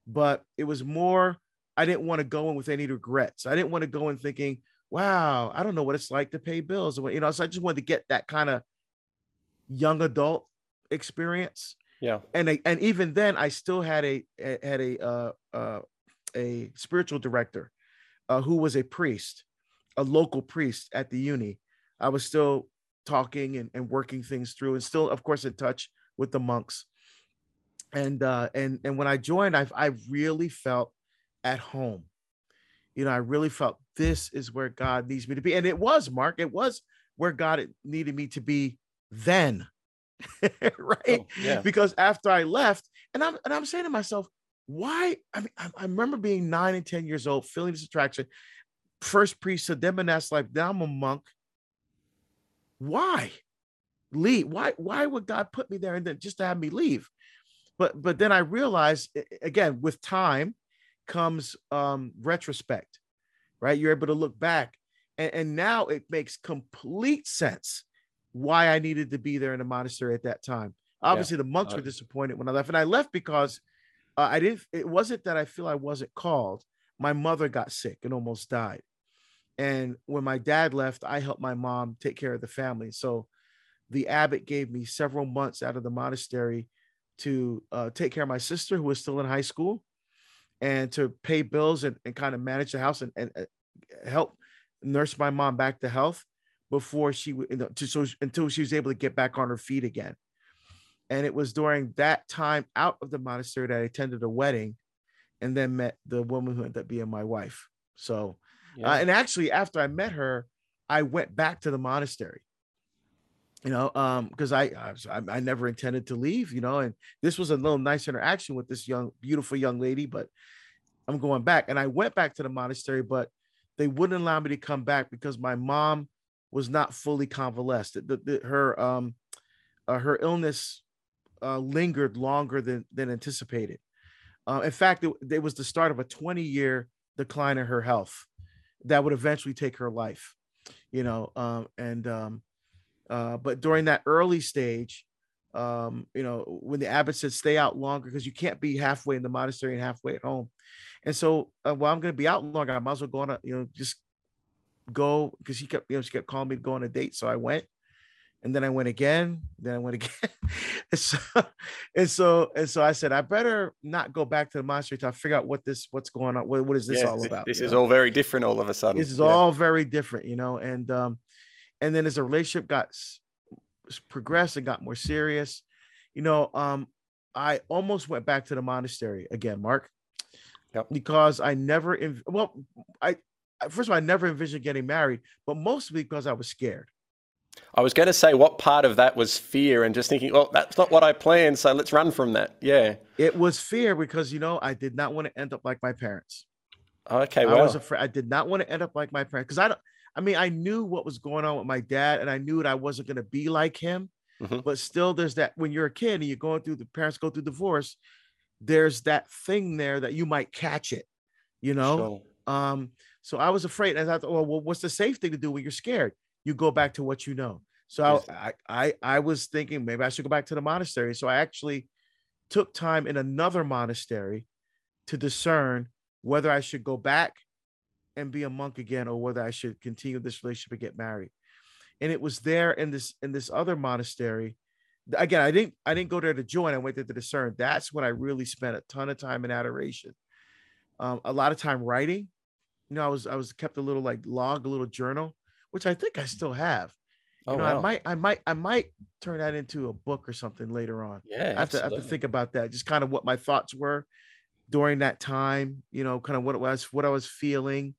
[0.07, 1.37] but it was more,
[1.75, 3.45] I didn't want to go in with any regrets.
[3.45, 6.39] I didn't want to go in thinking, wow, I don't know what it's like to
[6.39, 6.97] pay bills.
[6.97, 8.63] Or, you know, so I just wanted to get that kind of
[9.67, 10.47] young adult
[10.89, 11.75] experience.
[12.01, 12.19] Yeah.
[12.33, 15.79] And I, and even then, I still had a had a uh, uh,
[16.35, 17.71] a spiritual director
[18.29, 19.43] uh, who was a priest,
[19.97, 21.59] a local priest at the uni.
[21.99, 22.67] I was still
[23.05, 26.85] talking and, and working things through, and still, of course, in touch with the monks.
[27.93, 30.91] And uh, and and when I joined, I I really felt
[31.43, 32.03] at home.
[32.95, 35.77] You know, I really felt this is where God needs me to be, and it
[35.77, 36.35] was Mark.
[36.37, 36.81] It was
[37.17, 38.77] where God needed me to be
[39.11, 39.67] then.
[40.77, 41.21] right?
[41.21, 41.61] Oh, yeah.
[41.61, 44.27] Because after I left, and I'm and I'm saying to myself,
[44.67, 45.17] why?
[45.33, 48.25] I mean, I, I remember being nine and ten years old, feeling this attraction.
[49.01, 51.21] First priesthood, then monastic life, now I'm a monk.
[52.79, 53.31] Why
[54.11, 54.47] leave?
[54.47, 54.73] Why?
[54.77, 57.09] Why would God put me there and then just to have me leave?
[57.77, 59.09] But but then I realized
[59.41, 60.55] again, with time
[61.07, 62.99] comes um retrospect,
[63.61, 63.77] right?
[63.77, 64.75] You're able to look back,
[65.17, 67.83] and, and now it makes complete sense
[68.31, 70.75] why I needed to be there in the monastery at that time.
[71.01, 71.43] Obviously, yeah.
[71.43, 73.61] the monks uh, were disappointed when I left, and I left because
[74.17, 74.65] uh, I didn't.
[74.73, 76.63] It wasn't that I feel I wasn't called.
[76.99, 78.81] My mother got sick and almost died,
[79.59, 82.91] and when my dad left, I helped my mom take care of the family.
[82.91, 83.27] So,
[83.89, 86.67] the abbot gave me several months out of the monastery
[87.19, 89.83] to uh, take care of my sister who was still in high school,
[90.61, 93.43] and to pay bills and, and kind of manage the house and, and uh,
[94.09, 94.37] help
[94.81, 96.23] nurse my mom back to health
[96.69, 99.57] before she you know, to, so until she was able to get back on her
[99.57, 100.15] feet again.
[101.09, 104.77] And it was during that time out of the monastery that I attended a wedding
[105.41, 107.67] and then met the woman who ended up being my wife.
[107.95, 108.37] So,
[108.77, 108.91] yeah.
[108.91, 110.47] uh, and actually, after I met her,
[110.89, 112.41] I went back to the monastery.
[113.63, 114.63] You know, um, because I,
[115.09, 116.53] I I never intended to leave.
[116.53, 120.05] You know, and this was a little nice interaction with this young, beautiful young lady.
[120.05, 120.27] But
[121.07, 123.29] I'm going back, and I went back to the monastery, but
[123.77, 126.07] they wouldn't allow me to come back because my mom
[126.51, 127.95] was not fully convalesced.
[127.95, 129.15] The, the, her um,
[129.87, 130.83] uh, her illness
[131.41, 133.79] uh, lingered longer than than anticipated.
[134.47, 137.81] Uh, in fact, it, it, was the start of a 20 year decline in her
[137.81, 138.25] health
[138.85, 140.35] that would eventually take her life.
[140.91, 142.41] You know, um, and um,
[143.09, 145.05] uh, but during that early stage,
[145.53, 149.15] um, you know, when the abbot said stay out longer because you can't be halfway
[149.15, 150.49] in the monastery and halfway at home.
[151.03, 152.73] And so, uh, well, I'm going to be out longer.
[152.73, 153.95] I might as well go on a, you know, just
[154.91, 157.15] go because she kept, you know, she kept calling me to go on a date.
[157.15, 157.65] So I went
[158.43, 160.09] and then I went again, then I went again.
[160.91, 161.17] and, so,
[161.95, 165.11] and so and so I said, I better not go back to the monastery to
[165.11, 166.47] figure out what this what's going on.
[166.47, 167.45] What, what is this yeah, all about?
[167.45, 167.81] This is know?
[167.81, 168.99] all very different all of a sudden.
[168.99, 169.25] This is yeah.
[169.25, 170.57] all very different, you know.
[170.57, 171.19] And um,
[171.81, 172.89] and then as the relationship got
[174.09, 175.61] progressed and got more serious,
[176.13, 176.87] you know, um,
[177.35, 179.89] I almost went back to the monastery again, Mark.
[180.75, 180.87] Yep.
[180.91, 181.97] Because I never,
[182.27, 182.53] well,
[183.01, 183.17] I
[183.69, 186.89] first of all, I never envisioned getting married, but mostly because I was scared.
[187.75, 190.49] I was going to say, what part of that was fear and just thinking, well,
[190.51, 192.57] that's not what I planned, so let's run from that.
[192.61, 192.95] Yeah.
[193.17, 195.93] It was fear because, you know, I did not want to end up like my
[195.93, 196.45] parents.
[197.09, 197.45] Okay.
[197.45, 198.01] Well, I was afraid.
[198.01, 199.79] I did not want to end up like my parents because I don't,
[200.15, 202.67] I mean, I knew what was going on with my dad and I knew that
[202.67, 204.09] I wasn't going to be like him.
[204.41, 204.59] Mm-hmm.
[204.59, 207.29] But still, there's that when you're a kid and you're going through the parents go
[207.29, 207.97] through divorce,
[208.61, 211.05] there's that thing there that you might catch it,
[211.61, 212.21] you know?
[212.47, 212.55] Sure.
[212.55, 212.91] Um,
[213.21, 213.97] so I was afraid.
[213.97, 216.13] And I thought, well, what's the safe thing to do when you're scared?
[216.49, 217.61] You go back to what you know.
[217.89, 221.13] So I, I, I was thinking maybe I should go back to the monastery.
[221.13, 221.87] So I actually
[222.49, 224.47] took time in another monastery
[225.07, 225.89] to discern
[226.23, 227.33] whether I should go back
[228.15, 231.29] and be a monk again or whether I should continue this relationship and get married.
[232.01, 234.55] And it was there in this in this other monastery.
[235.15, 236.73] Again, I didn't I didn't go there to join.
[236.73, 237.53] I went there to discern.
[237.59, 240.15] That's when I really spent a ton of time in adoration.
[240.99, 242.27] Um, a lot of time writing.
[242.89, 245.35] You know, I was I was kept a little like log, a little journal,
[245.71, 246.93] which I think I still have.
[247.47, 247.77] You oh, know, wow.
[247.77, 248.85] I might I might I might
[249.21, 251.21] turn that into a book or something later on.
[251.27, 252.71] Yeah, I have, to, I have to think about that.
[252.71, 254.05] Just kind of what my thoughts were
[254.69, 255.83] during that time.
[255.91, 257.95] You know, kind of what it was, what I was feeling.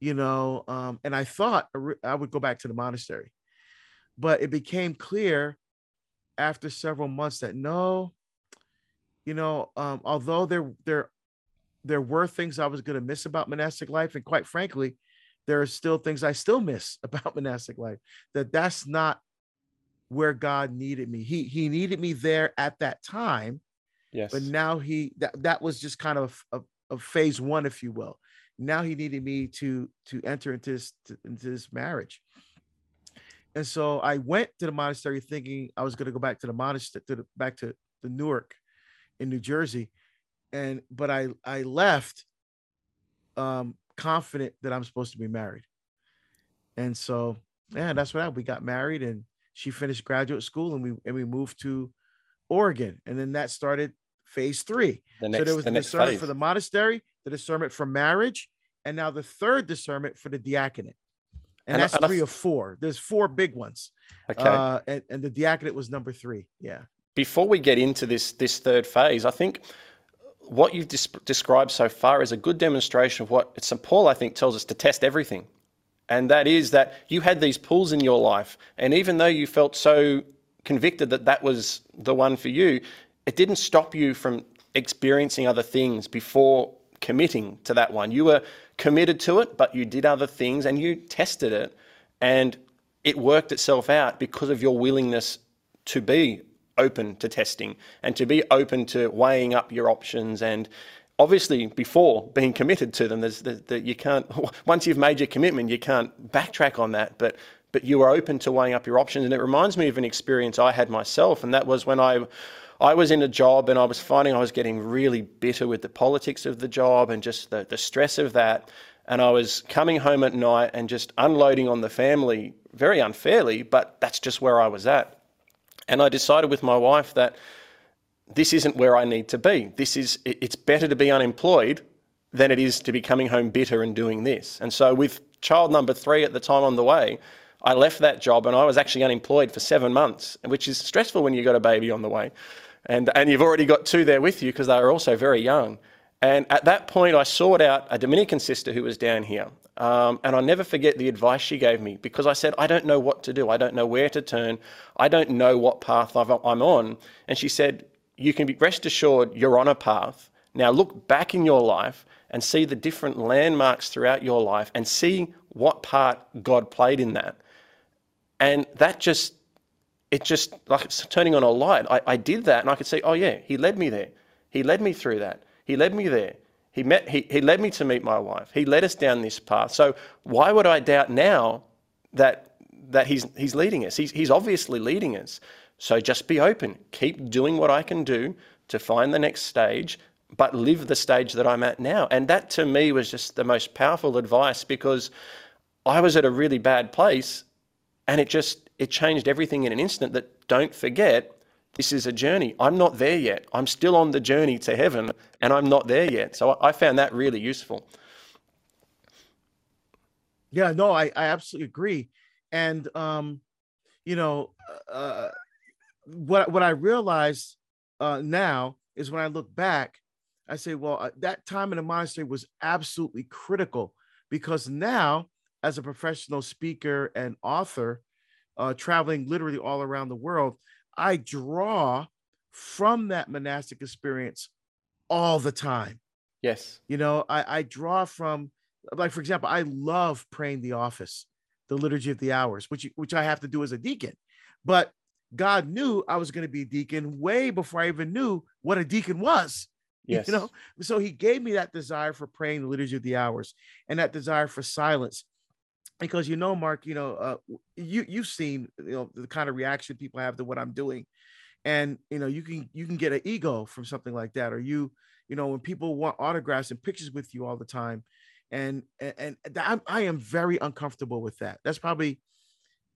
[0.00, 1.68] You know, um, and I thought
[2.02, 3.32] I would go back to the monastery,
[4.18, 5.56] but it became clear
[6.36, 8.12] after several months that no,
[9.24, 11.10] you know, um, although there there
[11.84, 14.96] there were things I was going to miss about monastic life, and quite frankly,
[15.46, 17.98] there are still things I still miss about monastic life.
[18.34, 19.20] That that's not
[20.08, 21.22] where God needed me.
[21.22, 23.60] He he needed me there at that time.
[24.12, 24.30] Yes.
[24.32, 27.92] But now he that that was just kind of a, a phase one, if you
[27.92, 28.18] will.
[28.58, 32.20] Now he needed me to to enter into this to, into this marriage.
[33.56, 36.46] And so I went to the monastery thinking I was going to go back to
[36.46, 38.54] the monastery to the back to the Newark
[39.20, 39.90] in New Jersey.
[40.52, 42.24] And but I I left
[43.36, 45.64] um confident that I'm supposed to be married.
[46.76, 47.36] And so,
[47.74, 48.36] yeah, that's what happened.
[48.36, 51.90] We got married and she finished graduate school and we and we moved to
[52.48, 53.00] Oregon.
[53.06, 53.92] And then that started
[54.24, 55.02] phase three.
[55.20, 56.20] The next, so there was the, the discernment phase.
[56.20, 58.48] for the monastery, the discernment for marriage,
[58.84, 60.96] and now the third discernment for the diaconate.
[61.66, 62.76] And, and that's and three or four.
[62.80, 63.90] There's four big ones.
[64.28, 64.42] Okay.
[64.42, 66.46] Uh, and, and the diaconate was number three.
[66.60, 66.82] Yeah.
[67.14, 69.60] Before we get into this this third phase, I think
[70.46, 73.82] what you've des- described so far is a good demonstration of what St.
[73.82, 75.46] Paul, I think, tells us to test everything.
[76.08, 78.58] And that is that you had these pulls in your life.
[78.76, 80.22] And even though you felt so
[80.64, 82.80] convicted that that was the one for you,
[83.26, 88.10] it didn't stop you from experiencing other things before committing to that one.
[88.10, 88.42] You were
[88.76, 91.76] committed to it, but you did other things and you tested it.
[92.20, 92.56] And
[93.02, 95.38] it worked itself out because of your willingness
[95.86, 96.42] to be
[96.78, 100.42] open to testing and to be open to weighing up your options.
[100.42, 100.68] And
[101.18, 104.26] obviously before being committed to them there's that you can't
[104.66, 107.18] once you've made your commitment you can't backtrack on that.
[107.18, 107.36] But
[107.72, 109.24] but you are open to weighing up your options.
[109.24, 111.42] And it reminds me of an experience I had myself.
[111.42, 112.24] And that was when I
[112.80, 115.82] I was in a job and I was finding I was getting really bitter with
[115.82, 118.70] the politics of the job and just the, the stress of that.
[119.06, 123.62] And I was coming home at night and just unloading on the family very unfairly
[123.62, 125.13] but that's just where I was at
[125.88, 127.36] and I decided with my wife that
[128.34, 129.72] this isn't where I need to be.
[129.76, 131.82] This is it's better to be unemployed
[132.32, 134.58] than it is to be coming home bitter and doing this.
[134.60, 137.18] And so with child number 3 at the time on the way,
[137.62, 141.22] I left that job and I was actually unemployed for 7 months, which is stressful
[141.22, 142.32] when you've got a baby on the way.
[142.86, 145.78] And and you've already got two there with you because they were also very young.
[146.22, 149.48] And at that point, I sought out a Dominican sister who was down here.
[149.76, 152.84] Um, and I'll never forget the advice she gave me because I said, I don't
[152.84, 153.50] know what to do.
[153.50, 154.58] I don't know where to turn.
[154.96, 156.96] I don't know what path i am on.
[157.26, 157.84] And she said,
[158.16, 160.30] You can be rest assured you're on a path.
[160.54, 164.86] Now look back in your life and see the different landmarks throughout your life and
[164.86, 167.36] see what part God played in that.
[168.38, 169.34] And that just,
[170.12, 171.86] it just, like it's turning on a light.
[171.90, 174.08] I, I did that and I could see, oh yeah, He led me there.
[174.50, 175.42] He led me through that.
[175.64, 176.34] He led me there.
[176.74, 178.50] He, met, he, he led me to meet my wife.
[178.52, 179.72] He led us down this path.
[179.72, 181.62] So why would I doubt now
[182.12, 182.56] that,
[182.90, 183.96] that he's, he's leading us?
[183.96, 185.40] He's, he's obviously leading us.
[185.78, 186.76] So just be open.
[186.90, 188.34] Keep doing what I can do
[188.68, 190.00] to find the next stage,
[190.36, 192.08] but live the stage that I'm at now.
[192.10, 195.12] And that to me was just the most powerful advice because
[195.86, 197.44] I was at a really bad place
[198.08, 201.33] and it just it changed everything in an instant that don't forget
[201.74, 202.54] this is a journey.
[202.60, 203.46] I'm not there yet.
[203.52, 205.10] I'm still on the journey to heaven
[205.40, 206.36] and I'm not there yet.
[206.36, 207.86] So I found that really useful.
[210.50, 212.10] Yeah, no, I, I absolutely agree.
[212.52, 213.40] And, um,
[214.04, 214.52] you know,
[214.90, 215.28] uh,
[216.04, 217.56] what, what I realized
[217.98, 219.96] uh, now is when I look back,
[220.48, 223.94] I say, well, uh, that time in the monastery was absolutely critical
[224.30, 225.28] because now,
[225.62, 228.02] as a professional speaker and author,
[228.56, 230.56] uh, traveling literally all around the world,
[230.96, 232.06] I draw
[232.52, 234.48] from that monastic experience
[235.10, 236.00] all the time.
[236.42, 236.80] Yes.
[236.88, 238.50] You know, I, I draw from,
[238.92, 241.26] like, for example, I love praying the office,
[241.68, 244.12] the liturgy of the hours, which, which I have to do as a deacon.
[244.64, 244.92] But
[245.34, 248.78] God knew I was going to be a deacon way before I even knew what
[248.78, 249.68] a deacon was.
[250.06, 250.28] Yes.
[250.28, 250.50] You know,
[250.82, 253.54] so he gave me that desire for praying the liturgy of the hours
[253.88, 255.24] and that desire for silence
[256.00, 257.36] because you know mark you know uh,
[257.76, 261.06] you you've seen you know the kind of reaction people have to what i'm doing
[261.64, 264.58] and you know you can you can get an ego from something like that or
[264.58, 264.90] you
[265.28, 268.02] you know when people want autographs and pictures with you all the time
[268.50, 272.20] and and, and I'm, i am very uncomfortable with that that's probably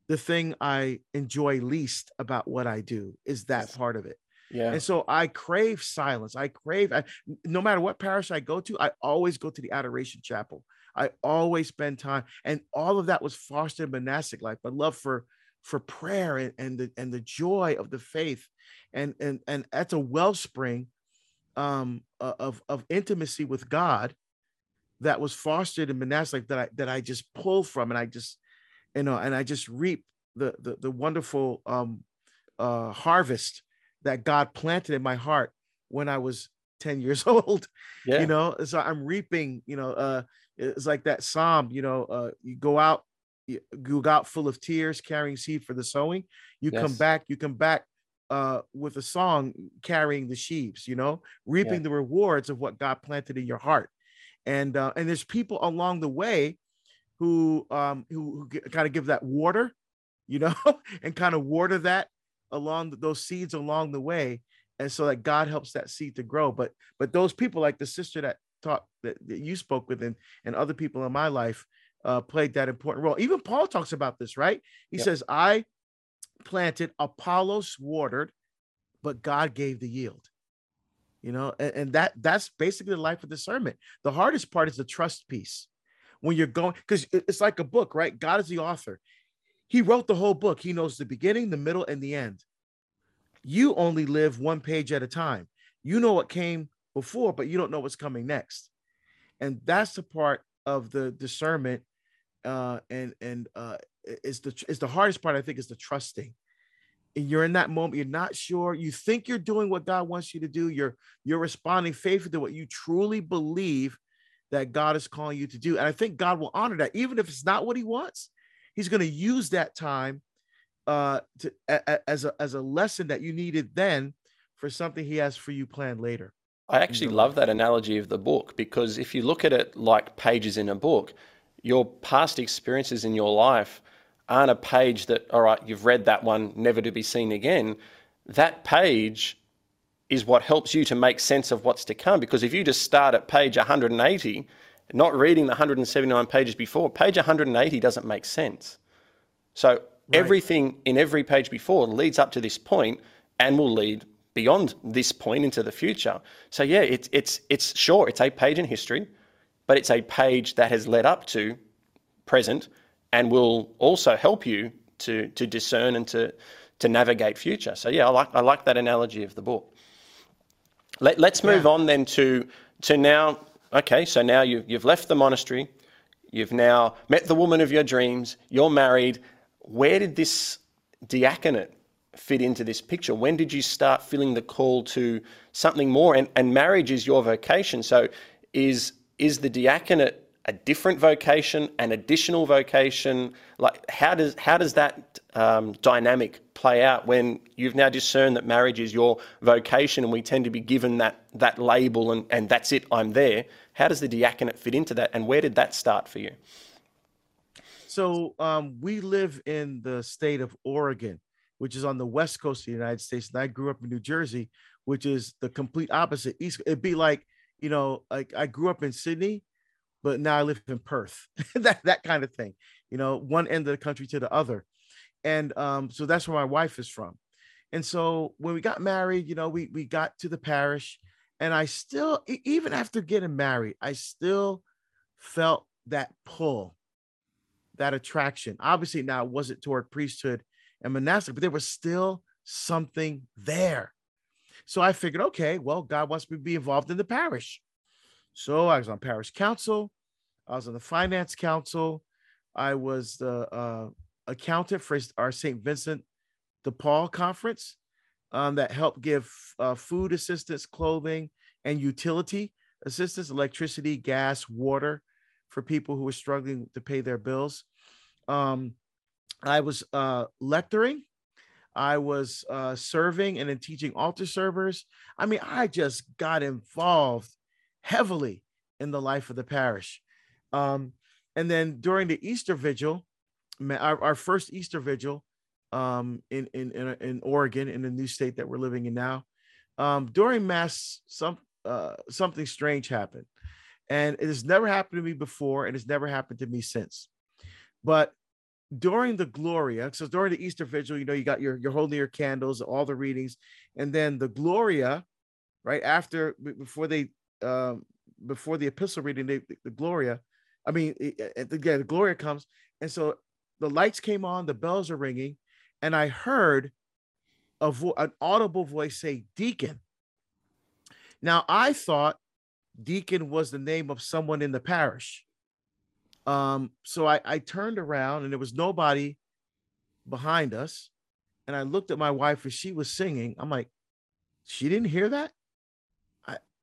[0.08, 4.18] the thing i enjoy least about what i do is that part of it
[4.50, 4.72] yeah.
[4.72, 6.34] And so I crave silence.
[6.34, 7.04] I crave, I,
[7.44, 10.64] no matter what parish I go to, I always go to the adoration chapel.
[10.98, 14.58] I always spend time, and all of that was fostered in monastic life.
[14.62, 15.24] But love for
[15.62, 18.46] for prayer and, and the and the joy of the faith,
[18.92, 20.88] and and and that's a wellspring
[21.56, 24.14] um, of of intimacy with God
[25.00, 28.06] that was fostered in monastic life that I that I just pull from, and I
[28.06, 28.38] just
[28.94, 32.02] you know, and I just reap the the, the wonderful um,
[32.58, 33.62] uh, harvest
[34.02, 35.52] that God planted in my heart
[35.88, 36.48] when I was
[36.80, 37.66] 10 years old
[38.06, 38.20] yeah.
[38.20, 40.22] you know so i'm reaping you know uh
[40.58, 43.04] it's like that psalm you know uh you go out
[43.46, 46.24] you go out full of tears carrying seed for the sowing
[46.60, 46.82] you yes.
[46.82, 47.84] come back you come back
[48.30, 51.78] uh with a song carrying the sheaves you know reaping yeah.
[51.80, 53.88] the rewards of what god planted in your heart
[54.44, 56.58] and uh and there's people along the way
[57.18, 59.72] who um who, who kind of give that water
[60.26, 60.54] you know
[61.02, 62.08] and kind of water that
[62.50, 64.40] along those seeds along the way
[64.78, 67.86] and so that god helps that seed to grow but but those people like the
[67.86, 71.66] sister that talk that, that you spoke with and, and other people in my life
[72.04, 73.16] uh, played that important role.
[73.18, 74.60] Even Paul talks about this, right?
[74.90, 75.04] He yep.
[75.04, 75.64] says, I
[76.44, 78.32] planted, Apollos watered,
[79.02, 80.28] but God gave the yield.
[81.22, 83.76] You know, and, and that that's basically the life of discernment.
[84.04, 85.66] The hardest part is the trust piece.
[86.20, 88.18] When you're going, because it's like a book, right?
[88.18, 89.00] God is the author.
[89.66, 90.60] He wrote the whole book.
[90.60, 92.42] He knows the beginning, the middle, and the end.
[93.44, 95.48] You only live one page at a time.
[95.82, 96.68] You know what came
[97.00, 98.70] before, but you don't know what's coming next.
[99.40, 101.82] And that's the part of the discernment
[102.44, 103.76] uh, and and uh,
[104.24, 105.36] is the is the hardest part.
[105.36, 106.34] I think is the trusting.
[107.16, 110.34] And you're in that moment, you're not sure, you think you're doing what God wants
[110.34, 113.96] you to do, you're you're responding faithfully to what you truly believe
[114.50, 115.78] that God is calling you to do.
[115.78, 118.30] And I think God will honor that, even if it's not what He wants.
[118.74, 120.22] He's going to use that time
[120.86, 124.14] uh, to a, as a as a lesson that you needed then
[124.56, 126.32] for something He has for you planned later.
[126.68, 130.16] I actually love that analogy of the book because if you look at it like
[130.16, 131.14] pages in a book,
[131.62, 133.80] your past experiences in your life
[134.28, 137.76] aren't a page that, all right, you've read that one, never to be seen again.
[138.26, 139.40] That page
[140.10, 142.20] is what helps you to make sense of what's to come.
[142.20, 144.46] Because if you just start at page 180,
[144.92, 148.78] not reading the 179 pages before, page 180 doesn't make sense.
[149.54, 149.80] So right.
[150.12, 153.00] everything in every page before leads up to this point
[153.38, 154.04] and will lead
[154.38, 156.20] beyond this point into the future.
[156.50, 159.08] So yeah, it's it's it's sure it's a page in history,
[159.66, 161.58] but it's a page that has led up to
[162.24, 162.68] present
[163.12, 166.32] and will also help you to to discern and to
[166.78, 167.74] to navigate future.
[167.74, 169.74] So yeah, I like I like that analogy of the book.
[171.00, 171.70] Let, us move yeah.
[171.74, 172.46] on then to
[172.82, 173.40] to now.
[173.72, 175.68] Okay, so now you you've left the monastery,
[176.30, 179.18] you've now met the woman of your dreams, you're married.
[179.80, 180.58] Where did this
[181.08, 181.77] diaconate
[182.18, 183.14] fit into this picture?
[183.14, 185.20] When did you start feeling the call to
[185.52, 186.14] something more?
[186.14, 187.82] And and marriage is your vocation.
[187.82, 188.08] So
[188.52, 193.34] is is the diaconate a different vocation, an additional vocation?
[193.58, 198.46] Like how does how does that um, dynamic play out when you've now discerned that
[198.46, 202.48] marriage is your vocation, and we tend to be given that that label and and
[202.48, 203.44] that's it, I'm there.
[203.74, 206.32] How does the diaconate fit into that, and where did that start for you?
[207.86, 211.20] So um, we live in the state of Oregon,
[211.58, 213.90] which is on the west coast of the United States, and I grew up in
[213.90, 214.50] New Jersey,
[214.84, 216.36] which is the complete opposite.
[216.40, 216.62] East.
[216.66, 217.24] It'd be like
[217.58, 219.42] you know, like I grew up in Sydney,
[220.02, 222.54] but now I live in Perth, that that kind of thing,
[222.90, 224.64] you know, one end of the country to the other,
[225.24, 227.18] and um, so that's where my wife is from,
[227.72, 230.98] and so when we got married, you know, we we got to the parish,
[231.40, 234.62] and I still, even after getting married, I still
[235.18, 236.76] felt that pull,
[237.76, 238.56] that attraction.
[238.60, 240.42] Obviously, now it wasn't toward priesthood
[240.82, 243.92] and monastic, but there was still something there.
[244.66, 247.60] So I figured, okay, well, God wants me to be involved in the parish.
[248.34, 249.90] So I was on parish council.
[250.46, 252.02] I was on the finance council.
[252.54, 253.88] I was the uh,
[254.26, 255.62] accountant for our St.
[255.62, 256.02] Vincent
[256.64, 257.76] de Paul conference
[258.32, 261.30] um, that helped give uh, food assistance, clothing,
[261.64, 262.52] and utility
[262.86, 265.02] assistance, electricity, gas, water
[265.48, 267.64] for people who were struggling to pay their bills.
[268.28, 268.74] Um,
[269.42, 271.02] I was uh, lecturing.
[271.74, 274.84] I was uh, serving and then teaching altar servers.
[275.16, 277.30] I mean, I just got involved
[277.82, 278.42] heavily
[278.80, 280.02] in the life of the parish.
[280.52, 280.92] Um,
[281.36, 283.04] and then during the Easter vigil,
[283.60, 285.24] our, our first Easter vigil
[285.72, 289.24] um, in, in, in, in, Oregon, in the new state that we're living in now,
[289.76, 293.26] um, during Mass, some, uh, something strange happened.
[293.88, 297.08] And it has never happened to me before, and it's never happened to me since.
[297.84, 298.12] But
[298.76, 301.96] during the Gloria, so during the Easter vigil, you know, you got your, you're holding
[301.96, 303.36] your candles, all the readings,
[303.76, 305.04] and then the Gloria,
[305.64, 307.08] right after, before they
[307.42, 307.84] um,
[308.26, 310.20] before the epistle reading, the, the Gloria.
[310.66, 312.46] I mean, again, the Gloria comes,
[312.80, 313.14] and so
[313.60, 315.36] the lights came on, the bells are ringing,
[315.80, 316.72] and I heard
[317.60, 319.80] a vo- an audible voice say, "Deacon."
[321.22, 322.18] Now I thought
[322.80, 325.24] deacon was the name of someone in the parish.
[326.28, 329.16] Um, so I, I turned around and there was nobody
[330.08, 330.90] behind us.
[331.46, 333.34] And I looked at my wife as she was singing.
[333.38, 333.68] I'm like,
[334.44, 335.32] she didn't hear that?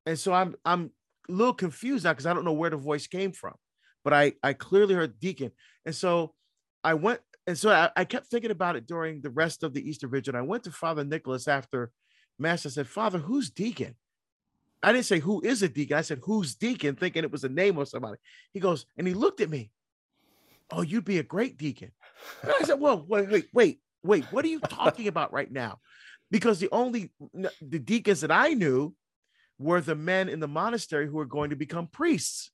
[0.06, 0.90] and so I'm I'm
[1.28, 3.54] a little confused now because I don't know where the voice came from,
[4.04, 5.50] but I I clearly heard Deacon,
[5.84, 6.32] and so
[6.82, 9.86] I went and so I, I kept thinking about it during the rest of the
[9.86, 10.36] Easter Vigil.
[10.36, 11.90] I went to Father Nicholas after
[12.38, 12.64] Mass.
[12.64, 13.96] I said, Father, who's Deacon?
[14.82, 15.96] I didn't say who is a deacon.
[15.96, 18.18] I said who's deacon, thinking it was a name of somebody.
[18.52, 19.70] He goes and he looked at me.
[20.70, 21.92] Oh, you'd be a great deacon.
[22.42, 24.24] And I said, well, wait, wait, wait, wait.
[24.32, 25.78] What are you talking about right now?
[26.30, 27.12] Because the only
[27.60, 28.94] the deacons that I knew
[29.58, 32.50] were the men in the monastery who were going to become priests.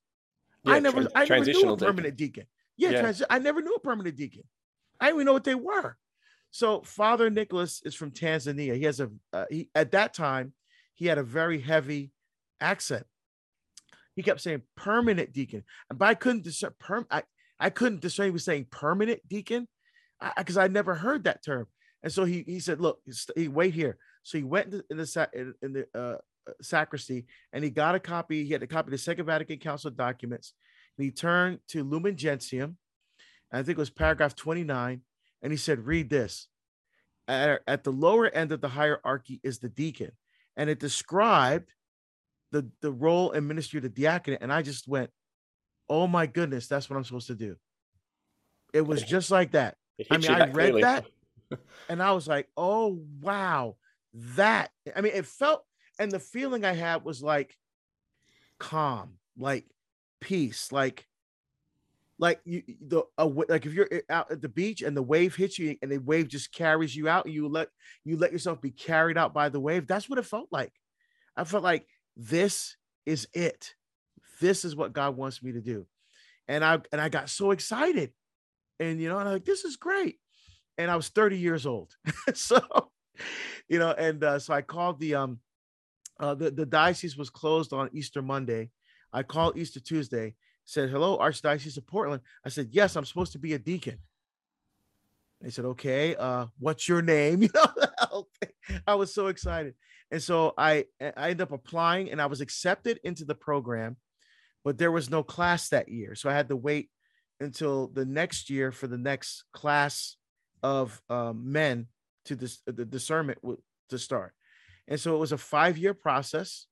[0.65, 2.45] Yeah, I never, trans- I never knew a permanent deacon.
[2.45, 2.47] deacon.
[2.77, 3.01] Yeah, yeah.
[3.01, 4.43] Trans- I never knew a permanent deacon.
[5.01, 5.97] I didn't even know what they were.
[6.51, 8.77] So Father Nicholas is from Tanzania.
[8.77, 10.53] He has a uh, he at that time
[10.95, 12.13] he had a very heavy
[12.61, 13.07] accent.
[14.15, 15.65] He kept saying permanent deacon,
[15.95, 16.73] but I couldn't discern.
[16.79, 17.23] Perm, I
[17.59, 18.27] I couldn't discern.
[18.27, 19.69] He was saying permanent deacon
[20.37, 21.67] because I, I, never heard that term.
[22.03, 23.01] And so he he said, "Look,
[23.35, 26.19] he wait here." So he went in the in, in the uh,
[26.61, 28.45] sacristy and he got a copy.
[28.45, 30.55] He had a copy of the Second Vatican Council documents.
[30.99, 32.77] And he turned to Lumen Gentium,
[33.53, 35.03] I think it was paragraph 29,
[35.43, 36.49] and he said, Read this.
[37.29, 40.13] at, at the lower end of the hierarchy is the deacon,
[40.57, 41.73] and it described
[42.51, 45.11] the the role and ministry of the diaconate, and I just went,
[45.89, 47.57] "Oh my goodness, that's what I'm supposed to do."
[48.73, 49.77] It was just like that.
[50.11, 50.83] I mean, I read clearly.
[50.83, 51.07] that,
[51.89, 53.77] and I was like, "Oh wow,
[54.13, 55.65] that." I mean, it felt,
[55.99, 57.57] and the feeling I had was like
[58.59, 59.67] calm, like
[60.21, 61.07] peace, like
[62.19, 65.59] like you the uh, like if you're out at the beach and the wave hits
[65.59, 67.69] you and the wave just carries you out and you let
[68.05, 70.73] you let yourself be carried out by the wave that's what it felt like.
[71.37, 71.87] I felt like
[72.17, 73.75] this is it.
[74.41, 75.87] This is what god wants me to do.
[76.49, 78.13] And i and i got so excited.
[78.79, 80.17] And you know and i'm like this is great.
[80.79, 81.93] And i was 30 years old.
[82.35, 82.61] So
[83.69, 85.41] you know and uh, so i called the um
[86.21, 88.71] uh, the, the diocese was closed on easter monday.
[89.13, 90.35] I called easter tuesday
[90.65, 92.23] said, Hello, Archdiocese of Portland.
[92.45, 93.99] I said, Yes, I'm supposed to be a deacon.
[95.41, 97.43] They said, Okay, uh, what's your name?
[97.53, 97.81] You
[98.13, 98.27] know,
[98.87, 99.75] I was so excited.
[100.11, 103.97] And so I I ended up applying and I was accepted into the program,
[104.63, 106.15] but there was no class that year.
[106.15, 106.91] So I had to wait
[107.41, 110.17] until the next year for the next class
[110.63, 111.87] of um, men
[112.27, 113.39] to this the discernment
[113.89, 114.35] to start.
[114.89, 116.67] And so it was a five year process.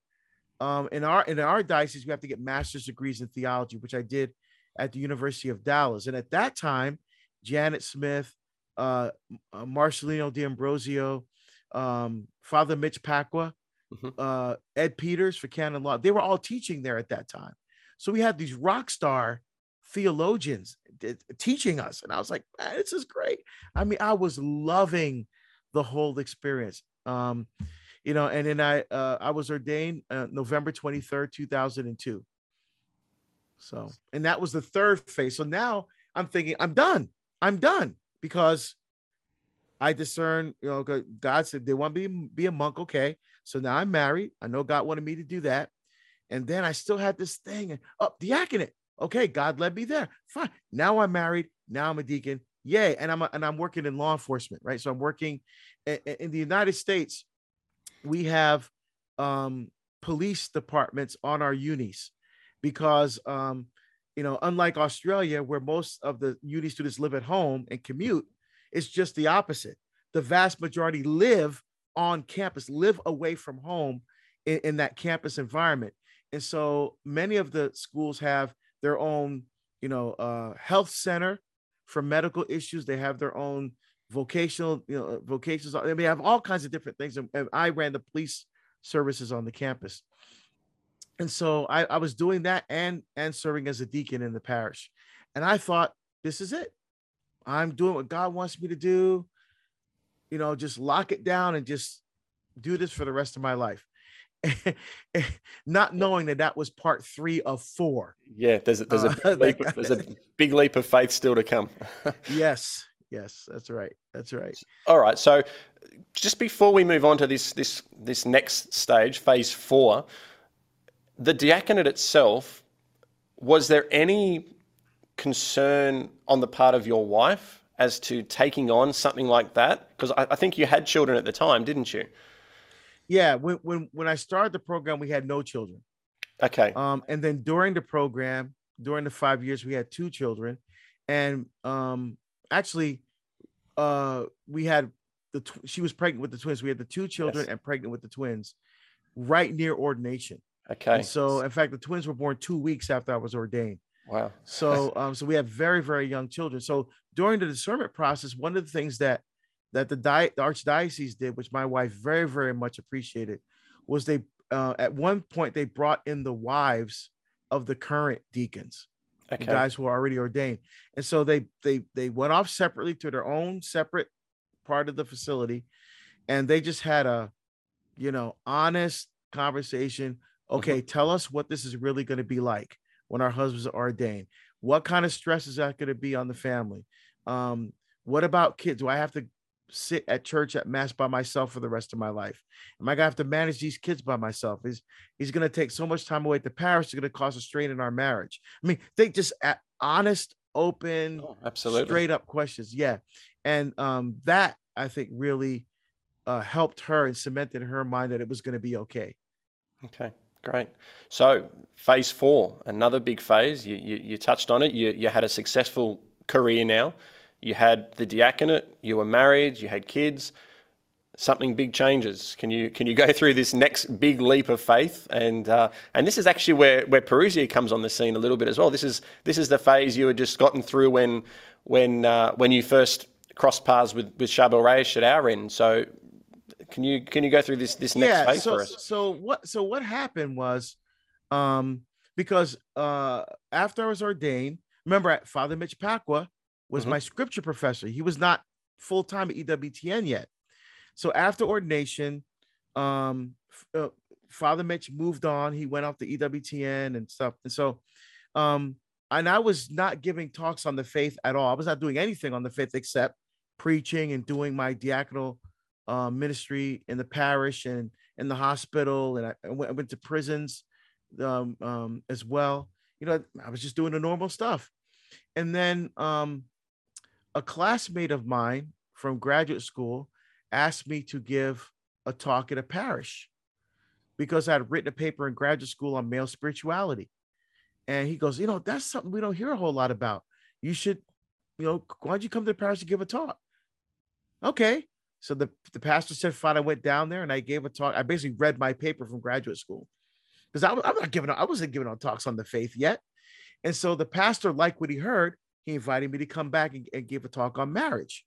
[0.60, 3.94] Um, in our in our diocese, we have to get master's degrees in theology, which
[3.94, 4.32] I did
[4.78, 6.06] at the University of Dallas.
[6.06, 6.98] And at that time,
[7.42, 8.32] Janet Smith,
[8.76, 9.10] uh,
[9.52, 11.24] uh Marcellino D'Ambrosio,
[11.72, 13.52] um, Father Mitch Pacwa,
[13.92, 14.08] mm-hmm.
[14.18, 17.54] uh, Ed Peters for canon law, they were all teaching there at that time.
[17.98, 19.42] So we had these rock star
[19.92, 20.76] theologians
[21.38, 23.40] teaching us, and I was like, this is great.
[23.74, 25.26] I mean, I was loving
[25.72, 26.82] the whole experience.
[27.06, 27.46] Um,
[28.04, 32.24] you know, and then I uh, I was ordained uh, November 23rd, 2002.
[33.58, 35.36] So, and that was the third phase.
[35.36, 37.08] So now I'm thinking I'm done.
[37.42, 38.74] I'm done because
[39.80, 42.78] I discern, you know, God said they want me to be a monk.
[42.78, 43.16] Okay.
[43.44, 44.30] So now I'm married.
[44.40, 45.70] I know God wanted me to do that.
[46.30, 48.72] And then I still had this thing and oh, diaconate.
[49.00, 50.08] Okay, God led me there.
[50.26, 50.50] Fine.
[50.70, 51.48] Now I'm married.
[51.68, 52.40] Now I'm a deacon.
[52.64, 52.96] Yay.
[52.96, 54.80] And I'm a, and I'm working in law enforcement, right?
[54.80, 55.40] So I'm working
[55.86, 57.24] in, in the United States
[58.04, 58.68] we have
[59.18, 59.68] um,
[60.02, 62.10] police departments on our unis
[62.62, 63.66] because um,
[64.16, 68.26] you know unlike australia where most of the uni students live at home and commute
[68.72, 69.76] it's just the opposite.
[70.12, 71.62] The vast majority live
[71.96, 74.02] on campus live away from home
[74.46, 75.92] in, in that campus environment.
[76.32, 79.44] And so many of the schools have their own
[79.82, 81.40] you know uh, health center
[81.86, 82.84] for medical issues.
[82.84, 83.72] They have their own
[84.10, 85.74] vocational, you know, vocations.
[85.74, 87.16] I mean, I have all kinds of different things.
[87.16, 88.44] And I ran the police
[88.82, 90.02] services on the campus.
[91.18, 94.40] And so I, I was doing that and and serving as a deacon in the
[94.40, 94.90] parish.
[95.34, 95.92] And I thought,
[96.24, 96.72] this is it.
[97.46, 99.26] I'm doing what God wants me to do.
[100.30, 102.02] You know, just lock it down and just
[102.60, 103.84] do this for the rest of my life.
[105.66, 108.16] Not knowing that that was part three of four.
[108.36, 110.04] Yeah, there's a, there's a, uh, leap, there's a
[110.36, 111.68] big leap of faith still to come.
[112.30, 113.92] yes, Yes, that's right.
[114.14, 114.56] That's right.
[114.86, 115.18] All right.
[115.18, 115.42] So,
[116.14, 120.04] just before we move on to this this this next stage, phase four,
[121.18, 122.62] the diaconate itself,
[123.36, 124.56] was there any
[125.16, 129.90] concern on the part of your wife as to taking on something like that?
[129.96, 132.06] Because I, I think you had children at the time, didn't you?
[133.08, 133.34] Yeah.
[133.34, 135.82] When when when I started the program, we had no children.
[136.40, 136.72] Okay.
[136.76, 140.58] Um, and then during the program, during the five years, we had two children,
[141.08, 142.16] and um,
[142.50, 143.00] actually
[143.76, 144.90] uh we had
[145.32, 146.62] the tw- she was pregnant with the twins.
[146.62, 147.52] We had the two children yes.
[147.52, 148.54] and pregnant with the twins
[149.14, 150.42] right near ordination.
[150.70, 150.96] Okay.
[150.96, 153.78] And so in fact the twins were born 2 weeks after I was ordained.
[154.08, 154.32] Wow.
[154.44, 156.60] So um so we have very very young children.
[156.60, 159.22] So during the discernment process one of the things that
[159.72, 163.40] that the, di- the archdiocese did which my wife very very much appreciated
[163.86, 167.10] was they uh, at one point they brought in the wives
[167.50, 168.88] of the current deacons
[169.32, 169.46] okay.
[169.46, 170.58] guys who are already ordained.
[170.94, 174.08] And so they they they went off separately to their own separate
[174.66, 175.64] part of the facility,
[176.28, 177.30] and they just had a,
[177.96, 180.18] you know, honest conversation.
[180.50, 180.86] Okay, mm-hmm.
[180.86, 182.76] tell us what this is really going to be like
[183.08, 184.26] when our husbands are ordained.
[184.60, 186.84] What kind of stress is that going to be on the family?
[187.26, 187.72] Um,
[188.04, 188.80] what about kids?
[188.80, 189.26] Do I have to
[189.72, 192.42] sit at church at mass by myself for the rest of my life?
[192.80, 194.60] Am I gonna have to manage these kids by myself?
[194.64, 194.82] Is
[195.18, 196.86] he's gonna take so much time away at the parish?
[196.86, 198.40] It's gonna cause a strain in our marriage.
[198.62, 202.74] I mean, think just at honest, open, oh, absolutely straight up questions.
[202.74, 202.98] Yeah,
[203.44, 205.66] and um, that I think really
[206.26, 209.14] uh, helped her and cemented her mind that it was going to be okay.
[209.84, 210.12] Okay,
[210.44, 210.68] great.
[211.08, 213.66] So phase four, another big phase.
[213.66, 214.72] You you, you touched on it.
[214.72, 216.94] You you had a successful career now
[217.40, 220.32] you had the diaconate, you were married, you had kids.
[221.16, 222.34] something big changes.
[222.38, 225.06] Can you can you go through this next big leap of faith?
[225.10, 228.36] And uh, and this is actually where where Parousia comes on the scene a little
[228.36, 228.70] bit as well.
[228.70, 231.22] This is this is the phase you had just gotten through when
[231.64, 235.52] when uh, when you first crossed paths with with Charbel Raish at our end.
[235.52, 235.84] So
[236.70, 238.74] can you can you go through this this next yeah, phase so, for us?
[238.78, 240.76] So what so what happened was
[241.30, 241.82] um
[242.16, 246.28] because uh after I was ordained, remember Father Mitch Pacwa
[246.70, 246.90] was Mhm.
[246.90, 247.88] my scripture professor.
[247.88, 248.42] He was not
[248.78, 250.28] full time at EWTN yet.
[250.94, 252.24] So after ordination,
[252.76, 253.36] um,
[253.74, 253.88] uh,
[254.28, 255.52] Father Mitch moved on.
[255.52, 257.34] He went off to EWTN and stuff.
[257.44, 257.80] And so,
[258.34, 258.76] um,
[259.10, 261.50] and I was not giving talks on the faith at all.
[261.50, 263.16] I was not doing anything on the faith except
[263.58, 265.38] preaching and doing my diaconal
[265.88, 269.16] uh, ministry in the parish and in the hospital.
[269.16, 270.64] And I, I went, I went to prisons
[271.18, 272.68] um, um, as well.
[273.00, 274.70] You know, I was just doing the normal stuff.
[275.34, 276.44] And then um,
[277.34, 280.08] a classmate of mine from graduate school
[280.52, 281.70] asked me to give
[282.06, 283.28] a talk at a parish
[284.18, 287.08] because I had written a paper in graduate school on male spirituality.
[287.88, 290.24] And he goes, You know, that's something we don't hear a whole lot about.
[290.60, 290.98] You should,
[291.58, 293.38] you know, why don't you come to the parish to give a talk?
[294.44, 294.84] Okay.
[295.20, 296.56] So the, the pastor said, Fine.
[296.56, 297.94] I went down there and I gave a talk.
[297.96, 299.86] I basically read my paper from graduate school
[300.52, 303.00] because I'm not giving, I wasn't giving out talks on the faith yet.
[303.64, 305.36] And so the pastor liked what he heard.
[305.64, 308.24] He invited me to come back and, and give a talk on marriage.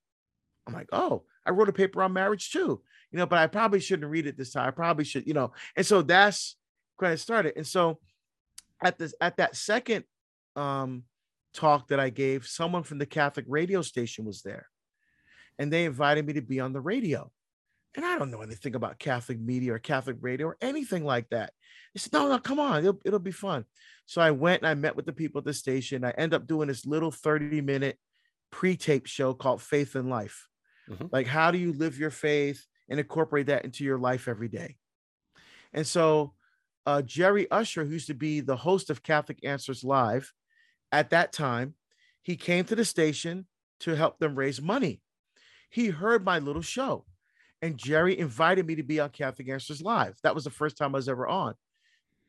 [0.67, 2.81] I'm like, oh, I wrote a paper on marriage too,
[3.11, 4.67] you know, but I probably shouldn't read it this time.
[4.67, 5.51] I probably should, you know.
[5.75, 6.55] And so that's
[6.97, 7.53] when it started.
[7.57, 7.99] And so
[8.81, 10.05] at this at that second
[10.55, 11.03] um
[11.53, 14.67] talk that I gave, someone from the Catholic radio station was there.
[15.59, 17.31] And they invited me to be on the radio.
[17.95, 21.53] And I don't know anything about Catholic media or Catholic radio or anything like that.
[21.93, 23.65] They said, no, no, come on, it'll, it'll be fun.
[24.07, 26.03] So I went and I met with the people at the station.
[26.03, 27.99] I end up doing this little 30 minute
[28.51, 30.47] pre-tape show called Faith in Life.
[30.89, 31.09] Mhm.
[31.11, 34.77] Like, how do you live your faith and incorporate that into your life every day?
[35.71, 36.33] And so
[36.85, 40.33] uh, Jerry Usher, who used to be the host of Catholic Answers Live
[40.91, 41.75] at that time,
[42.21, 43.47] he came to the station
[43.81, 45.01] to help them raise money.
[45.69, 47.05] He heard my little show,
[47.63, 50.15] and Jerry invited me to be on Catholic Answers Live.
[50.23, 51.53] That was the first time I was ever on.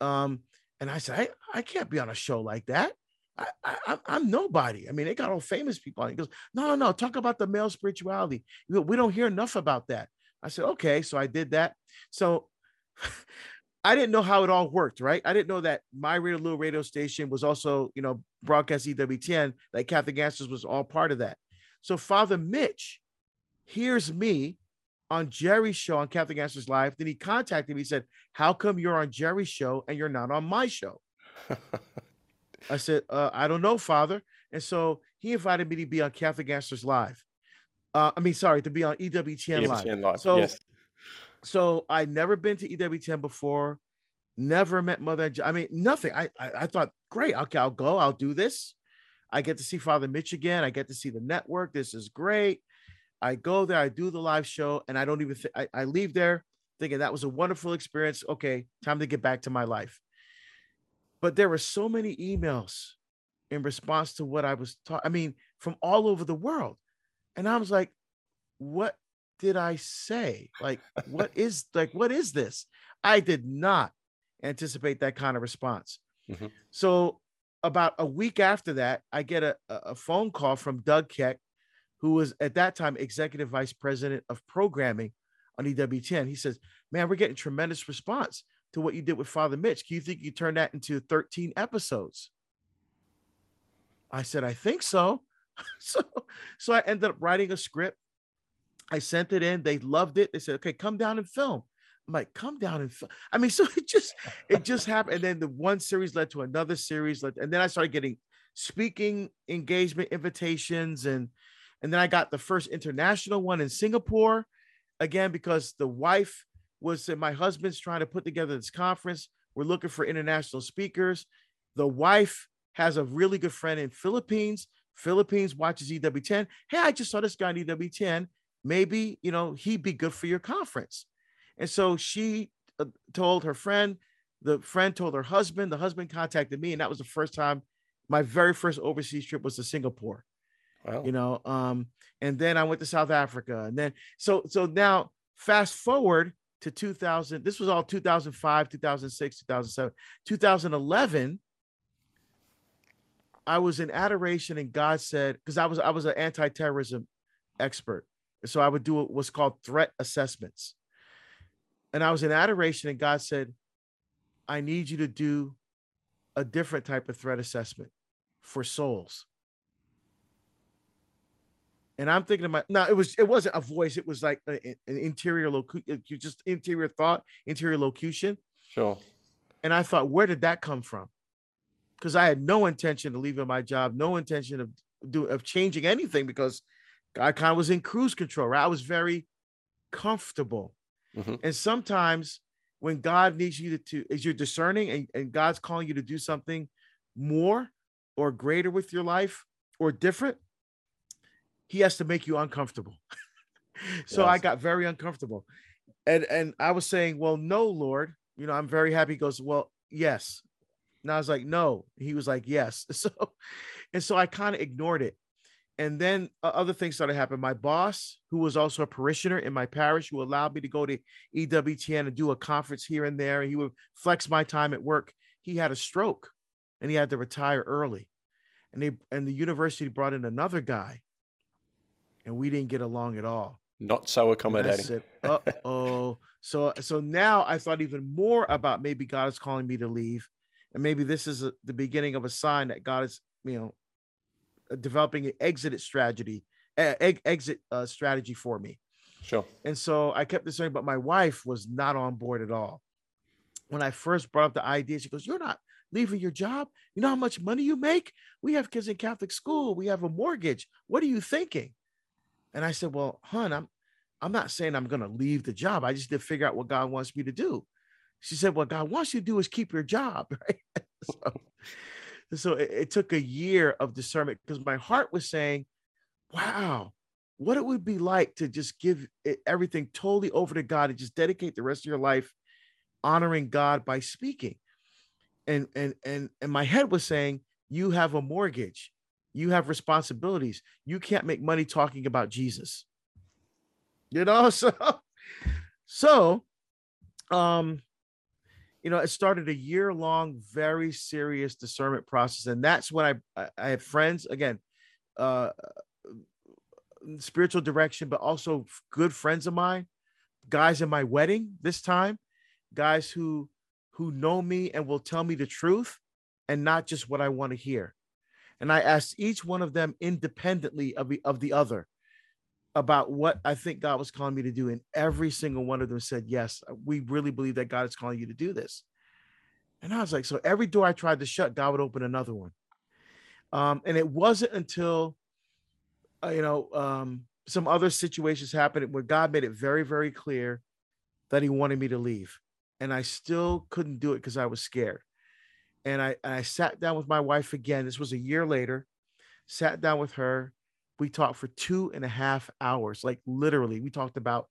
[0.01, 0.41] Um,
[0.80, 1.18] and I said,
[1.53, 2.93] I, I can't be on a show like that.
[3.37, 4.89] I, I, I'm- I'm nobody.
[4.89, 6.11] I mean, they got all famous people on.
[6.11, 6.93] it." He goes, No, no, no.
[6.93, 8.45] Talk about the male spirituality.
[8.68, 10.09] We don't hear enough about that.
[10.41, 11.03] I said, Okay.
[11.03, 11.74] So I did that.
[12.11, 12.47] So
[13.85, 15.20] I didn't know how it all worked, right?
[15.24, 19.53] I didn't know that my radio little radio station was also, you know, broadcast EWTN,
[19.72, 21.37] like Catholic Answers was all part of that.
[21.82, 23.01] So Father Mitch
[23.64, 24.57] hears me
[25.11, 26.94] on Jerry's show on Catholic Answers Live.
[26.96, 30.30] Then he contacted me, he said, How come you're on Jerry's show and you're not
[30.30, 31.00] on my show?
[32.70, 34.22] I said, uh, I don't know, Father.
[34.52, 37.22] And so he invited me to be on Catholic Answers Live.
[37.92, 40.00] Uh, I mean, sorry, to be on E EWTN Live.
[40.00, 40.59] Live, So, yes.
[41.44, 43.78] so I'd never been to EWTN before,
[44.36, 45.32] never met Mother.
[45.44, 46.12] I mean, nothing.
[46.12, 48.74] I, I I thought, great, okay, I'll go, I'll do this.
[49.30, 50.64] I get to see Father Mitch again.
[50.64, 51.72] I get to see the network.
[51.72, 52.61] This is great.
[53.25, 55.85] I go there, I do the live show, and I don't even think I, I
[55.85, 56.45] leave there
[56.79, 58.22] thinking that was a wonderful experience.
[58.29, 60.01] Okay, time to get back to my life.
[61.22, 62.91] But there were so many emails
[63.51, 65.03] in response to what I was taught.
[65.05, 66.77] I mean, from all over the world.
[67.37, 67.91] And I was like,
[68.59, 68.97] what
[69.39, 70.51] did I say?
[70.61, 72.66] Like, what is like, what is this?
[73.03, 73.93] I did not
[74.43, 75.99] anticipate that kind of response.
[76.31, 76.51] Mhm.
[76.70, 77.20] So
[77.62, 81.39] about a week after that, I get a, a a phone call from Doug Keck,
[82.05, 85.11] who was at that time executive vice president of programming
[85.59, 86.28] on E EWTN.
[86.28, 86.61] He says,
[86.92, 88.44] Man, we're getting tremendous response
[88.74, 89.88] to what you did with Father Mitch.
[89.88, 92.28] Do you think you turn that into 13 episodes?
[94.11, 95.22] I said, I think so.
[95.80, 96.02] so,
[96.59, 97.96] so I ended up writing a script.
[98.92, 99.62] I sent it in.
[99.62, 100.30] They loved it.
[100.30, 101.62] They said, okay, come down and film.
[102.07, 103.11] I'm like, come down and film.
[103.32, 104.14] I mean, so it just,
[104.50, 105.14] it just happened.
[105.14, 107.22] And then the one series led to another series.
[107.22, 108.18] led- And then I started getting
[108.52, 111.07] speaking engagement invitations.
[111.07, 111.30] And,
[111.85, 114.47] and then I got the first international one in Singapore
[115.01, 116.47] again, because the wife
[116.80, 119.28] was my husband's trying to put together this conference.
[119.55, 121.26] We're looking for international speakers.
[121.76, 124.66] The wife has a really good friend in Philippines.
[124.95, 126.47] Philippines watches EWTN.
[126.70, 128.28] Hey, I just saw this guy on EWTN.
[128.64, 131.05] Maybe you know he'd be good for your conference.
[131.59, 133.99] And so she uh, told her friend.
[134.41, 135.70] The friend told her husband.
[135.70, 137.61] The husband contacted me, and that was the first time.
[138.09, 140.24] My very first overseas trip was to Singapore
[140.85, 141.03] Wow.
[141.05, 141.87] you know um
[142.20, 146.70] and then i went to south africa and then so so now fast forward to
[146.70, 149.93] 2000 this was all 2005 2006 2007
[150.26, 151.41] 2011
[153.47, 157.07] i was in adoration and god said because i was i was an anti-terrorism
[157.61, 158.07] expert
[158.47, 160.74] So I would do what's called threat assessments.
[161.93, 163.55] And I was in adoration, and God said,
[164.49, 165.55] I need you to do
[166.37, 167.91] a different type of threat assessment
[168.43, 169.26] for souls.
[171.99, 174.59] And I'm thinking about now it was it wasn't a voice, it was like a,
[174.86, 178.36] an interior locution, just interior thought, interior locution.
[178.68, 178.99] Sure.
[179.62, 181.09] And I thought, where did that come from?
[181.99, 184.70] Because I had no intention of leaving my job, no intention of
[185.09, 186.62] do of changing anything because
[187.18, 188.49] I kind of was in cruise control.
[188.49, 188.64] Right?
[188.64, 189.26] I was very
[189.92, 190.74] comfortable.
[191.16, 191.36] Mm-hmm.
[191.45, 192.40] And sometimes
[192.80, 196.03] when God needs you to, to is you're discerning and, and God's calling you to
[196.03, 196.68] do something
[197.16, 197.68] more
[198.16, 199.45] or greater with your life
[199.78, 200.36] or different,
[201.66, 202.94] he has to make you uncomfortable.
[204.06, 204.28] so yes.
[204.28, 205.44] I got very uncomfortable.
[206.06, 209.14] And and I was saying, Well, no, Lord, you know, I'm very happy.
[209.14, 210.42] He goes, Well, yes.
[211.02, 211.86] And I was like, No.
[211.96, 212.86] He was like, Yes.
[212.92, 213.10] So
[213.92, 215.16] and so I kind of ignored it.
[215.78, 217.40] And then uh, other things started happening.
[217.40, 220.86] My boss, who was also a parishioner in my parish, who allowed me to go
[220.86, 220.98] to
[221.36, 224.82] EWTN and do a conference here and there, and he would flex my time at
[224.82, 225.12] work.
[225.42, 226.30] He had a stroke
[226.80, 228.08] and he had to retire early.
[228.72, 231.00] And they and the university brought in another guy,
[232.25, 233.61] and we didn't get along at all.
[233.81, 235.03] Not so accommodating.
[235.22, 236.18] uh oh.
[236.41, 240.29] so so now I thought even more about maybe God is calling me to leave,
[240.72, 243.75] and maybe this is a, the beginning of a sign that God is you know
[244.70, 246.45] uh, developing an exit strategy,
[246.79, 246.95] uh,
[247.25, 248.79] exit uh, strategy for me.
[249.22, 249.45] Sure.
[249.64, 252.81] And so I kept this saying, but my wife was not on board at all.
[253.68, 255.59] When I first brought up the idea, she goes, "You're not
[255.93, 256.68] leaving your job.
[256.95, 258.12] You know how much money you make?
[258.41, 259.75] We have kids in Catholic school.
[259.75, 260.68] We have a mortgage.
[260.87, 261.72] What are you thinking?"
[262.55, 263.68] And I said, "Well, hun, I'm
[264.22, 265.84] I'm not saying I'm to leave the job.
[265.84, 267.66] I just did figure out what God wants me to do."
[268.20, 270.61] She said, "What God wants you to do is keep your job, right?"
[271.02, 271.40] so,
[272.32, 275.66] so it, it took a year of discernment because my heart was saying,
[276.34, 276.92] wow,
[277.36, 279.07] what it would be like to just give
[279.46, 282.32] everything totally over to God and just dedicate the rest of your life
[283.02, 284.57] honoring God by speaking.
[285.46, 288.90] And and and and my head was saying, you have a mortgage,
[289.35, 292.87] you have responsibilities, you can't make money talking about Jesus.
[294.11, 294.72] You know, so
[295.87, 296.45] so
[297.30, 297.80] um
[298.85, 302.45] you know, it started a year long, very serious discernment process.
[302.45, 304.59] And that's when I, I had friends again,
[305.18, 305.49] uh,
[307.18, 309.87] spiritual direction, but also good friends of mine,
[310.51, 312.18] guys in my wedding this time,
[312.74, 313.49] guys who,
[313.93, 315.99] who know me and will tell me the truth
[316.47, 317.95] and not just what I want to hear.
[318.61, 321.86] And I asked each one of them independently of the, of the other
[322.74, 324.68] about what I think God was calling me to do.
[324.68, 328.18] And every single one of them said, Yes, we really believe that God is calling
[328.18, 328.82] you to do this.
[329.82, 332.34] And I was like, So every door I tried to shut, God would open another
[332.34, 332.52] one.
[333.52, 335.14] Um, and it wasn't until,
[336.24, 340.62] uh, you know, um, some other situations happened where God made it very, very clear
[341.30, 342.38] that He wanted me to leave.
[342.80, 345.02] And I still couldn't do it because I was scared.
[345.85, 347.85] And I, I sat down with my wife again.
[347.85, 348.87] This was a year later,
[349.47, 350.53] sat down with her.
[350.99, 354.47] We talked for two and a half hours like literally we talked about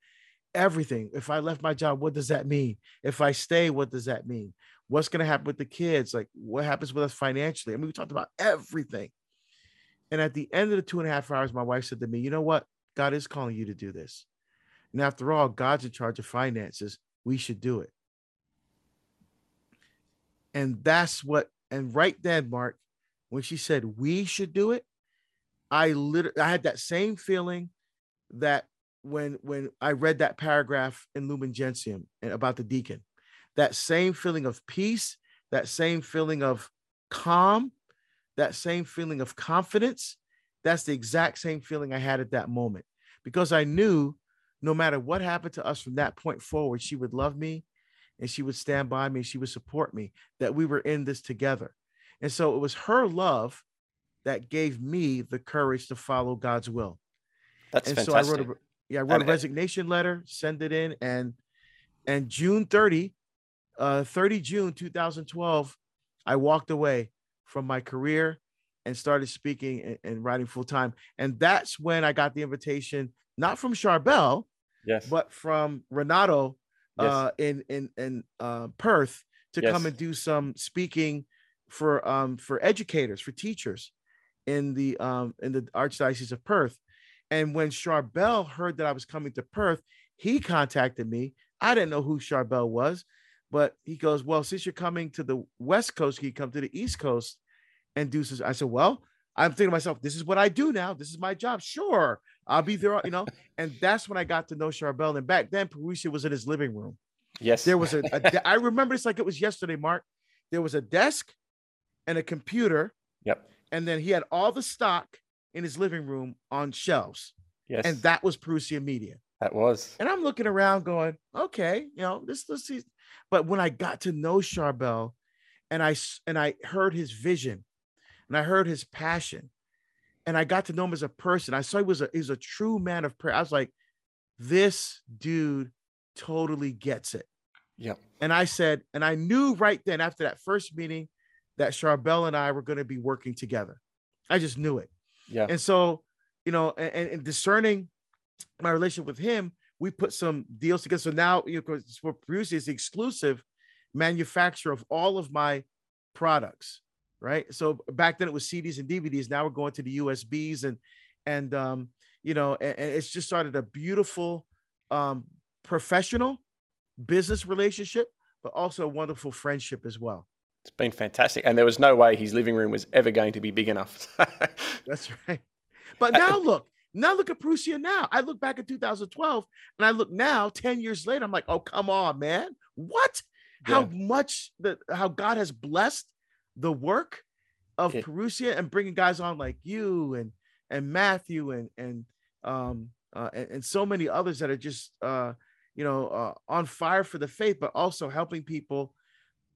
[0.53, 1.09] everything.
[1.13, 2.77] If i left my job what does that mean?
[3.01, 4.53] If i stay what does that mean?
[4.89, 6.13] What's going to happen with the kids?
[6.13, 7.73] Like what happens with us financially?
[7.73, 9.09] I mean we talked about everything.
[10.11, 12.07] And at the end of the two and a half hours my wife said to
[12.07, 12.65] me you know what?
[12.95, 14.25] God is calling you to do this.
[14.91, 16.99] And after all god's in charge of finances.
[17.25, 17.89] We should do it
[20.53, 22.77] and that's what and right then mark
[23.29, 24.85] when she said we should do it
[25.73, 27.69] I literally I had that same feeling
[28.35, 28.65] that
[29.01, 33.01] when when I read that paragraph in Lumen Gentium about the deacon,
[33.55, 35.17] that same feeling of peace,
[35.51, 36.69] that same feeling of
[37.09, 37.71] calm,
[38.37, 40.17] that same feeling of confidence.
[40.63, 42.85] That's the exact same feeling I had at that moment
[43.23, 44.15] because I knew
[44.61, 47.65] no matter what happened to us from that point forward, she would love me
[48.19, 51.21] and she would stand by me, she would support me, that we were in this
[51.21, 51.73] together.
[52.21, 53.63] And so it was her love
[54.25, 56.99] that gave me the courage to follow God's will.
[57.71, 58.25] That's and fantastic.
[58.25, 58.53] so I wrote a
[58.89, 61.33] yeah, I wrote a resignation letter, send it in, and
[62.05, 63.13] and June 30,
[63.79, 65.77] uh 30 June 2012,
[66.25, 67.09] I walked away
[67.45, 68.39] from my career
[68.85, 70.93] and started speaking and, and writing full time.
[71.17, 74.45] And that's when I got the invitation, not from Charbel,
[74.85, 76.57] yes, but from Renato
[76.99, 77.11] yes.
[77.11, 79.23] uh in in in uh Perth
[79.53, 79.71] to yes.
[79.71, 81.25] come and do some speaking
[81.69, 83.91] for um for educators, for teachers
[84.45, 86.77] in the um in the Archdiocese of Perth.
[87.31, 89.81] And when Charbel heard that I was coming to Perth,
[90.15, 91.33] he contacted me.
[91.59, 93.05] I didn't know who Charbel was,
[93.49, 96.61] but he goes, Well, since you're coming to the West Coast, can you come to
[96.61, 97.37] the East Coast
[97.95, 98.45] and do some?
[98.45, 99.01] I said, Well,
[99.35, 100.93] I'm thinking to myself, this is what I do now.
[100.93, 101.61] This is my job.
[101.61, 103.25] Sure, I'll be there, you know.
[103.57, 105.17] and that's when I got to know Charbel.
[105.17, 106.97] And back then, Parousia was in his living room.
[107.39, 107.63] Yes.
[107.65, 110.03] There was a, a de- I remember this like it was yesterday, Mark.
[110.51, 111.33] There was a desk
[112.05, 112.93] and a computer.
[113.25, 113.49] Yep.
[113.71, 115.17] And then he had all the stock
[115.53, 117.33] in his living room on shelves.
[117.67, 117.85] Yes.
[117.85, 119.15] And that was Parousia Media.
[119.39, 119.95] that was.
[119.99, 122.85] And I'm looking around going, okay, you know, this, this is,
[123.31, 125.13] but when I got to know Charbel
[125.71, 125.95] and I,
[126.27, 127.63] and I heard his vision
[128.27, 129.49] and I heard his passion
[130.25, 132.19] and I got to know him as a person, I saw he was a, he
[132.19, 133.35] was a true man of prayer.
[133.35, 133.69] I was like,
[134.39, 135.71] this dude
[136.15, 137.25] totally gets it.
[137.77, 137.99] Yep.
[138.21, 141.07] And I said, and I knew right then after that first meeting
[141.57, 143.79] that Charbel and I were going to be working together.
[144.29, 144.89] I just knew it.
[145.27, 145.47] Yeah.
[145.49, 146.01] And so,
[146.45, 147.89] you know, and, and discerning
[148.61, 151.01] my relationship with him, we put some deals together.
[151.01, 153.43] So now, you know, for Bruce is the exclusive
[153.93, 155.63] manufacturer of all of my
[156.15, 156.81] products,
[157.23, 157.51] right?
[157.51, 159.29] So back then it was CDs and DVDs.
[159.29, 160.77] Now we're going to the USBs and
[161.25, 161.87] and um,
[162.21, 164.45] you know, and, and it's just started a beautiful
[164.91, 165.23] um
[165.63, 166.37] professional
[167.03, 168.07] business relationship,
[168.43, 170.27] but also a wonderful friendship as well.
[170.63, 171.43] It's been fantastic.
[171.45, 174.07] And there was no way his living room was ever going to be big enough.
[174.87, 175.41] That's right.
[175.99, 178.07] But now look, now look at Parousia now.
[178.11, 179.45] I look back at 2012
[179.79, 181.25] and I look now 10 years later.
[181.25, 182.55] I'm like, oh, come on, man.
[182.75, 183.21] What?
[183.63, 186.05] How much that how God has blessed
[186.55, 187.23] the work
[187.77, 188.01] of Yeah.
[188.01, 190.31] Parousia and bringing guys on like you and
[190.69, 192.05] and Matthew and and
[192.43, 195.33] um uh, and, and so many others that are just uh
[195.75, 198.93] you know uh, on fire for the faith, but also helping people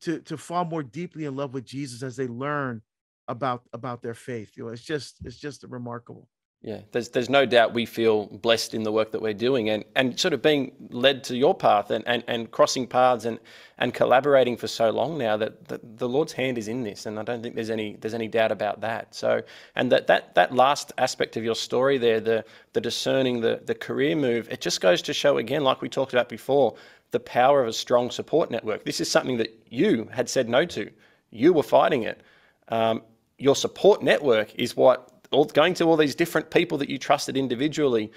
[0.02, 2.82] to to fall more deeply in love with Jesus as they learn
[3.28, 4.52] about about their faith.
[4.56, 6.28] You know, it's just it's just remarkable.
[6.64, 9.86] Yeah, there's there's no doubt we feel blessed in the work that we're doing and,
[9.96, 13.40] and sort of being led to your path and, and, and crossing paths and,
[13.78, 17.20] and collaborating for so long now that the, the Lord's hand is in this and
[17.20, 19.14] I don't think there's any there's any doubt about that.
[19.14, 19.44] So
[19.76, 22.44] and that, that, that last aspect of your story there, the
[22.74, 26.14] the discerning the, the career move, it just goes to show again, like we talked
[26.14, 26.76] about before,
[27.12, 28.84] the power of a strong support network.
[28.84, 30.90] This is something that you had said no to.
[31.30, 32.22] You were fighting it.
[32.70, 33.04] Um,
[33.38, 37.38] your support network is what all going to all these different people that you trusted
[37.38, 38.12] individually